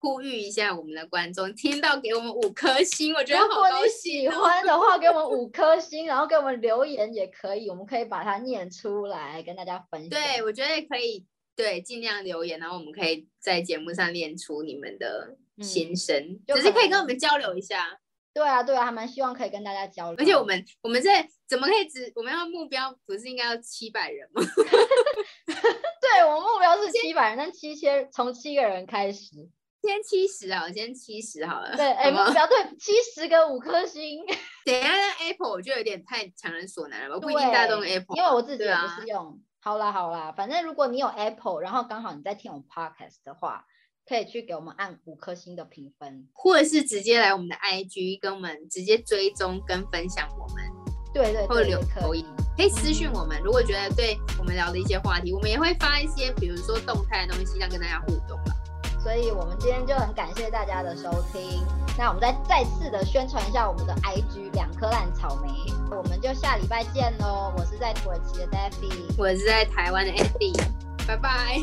[0.00, 4.28] 呼吁一下我们的观众，听到给我们五颗星，我觉得如果你喜。
[4.28, 10.10] 欢的话，给我们五 颗星，然后给我们留言也可以，我们可以把它念出来跟大家分享。
[10.10, 11.24] 对，我觉得可以，
[11.58, 17.98] 对，尽量留言，然后我们可以在节目上练出你们的心声，就只是可以跟我们交流一下。
[18.32, 20.16] 对啊对啊，还蛮希望可以跟大家交流。
[20.20, 21.10] 而且我们我们这
[21.48, 24.40] 怎么可以只我们要目标不是应该要七百人吗？
[26.00, 29.50] 对我目标是七百人，但七千从七个人开始。
[29.82, 31.76] 先七十啊，我先七十好了。
[31.76, 34.24] 对，哎，目标对七十个五颗星。
[34.64, 37.20] 等一下，那 Apple 我觉得有点太强人所难了吧？
[37.20, 39.40] 不一定大家都用 Apple，因为我自己不是用。
[39.60, 43.64] 好啦好啦，反正如果你有 Apple，然后刚好你在听我们 Podcast 的话，
[44.06, 46.28] 可以去给我们按五颗星的评分。
[46.32, 50.64] 或者是直接来我们的 IG 跟我们直接追踪跟分享我们，
[51.12, 52.24] 对对对，或者留言。
[52.56, 53.40] 可以私讯我们。
[53.42, 58.54] 如果觉得对我们聊的一些话题，我们也会发一些，比如说动态的东西，这样跟大家互动啦。
[58.98, 61.64] 所以我们今天就很感谢大家的收听。
[61.96, 65.50] 那我们再再次的宣传一下我们的 IG 两颗烂草莓，
[65.90, 67.52] 我们就下礼拜见喽。
[67.56, 70.56] 我是在土耳其的 Daffy，我是在台湾的 Andy，
[71.06, 71.60] 拜拜。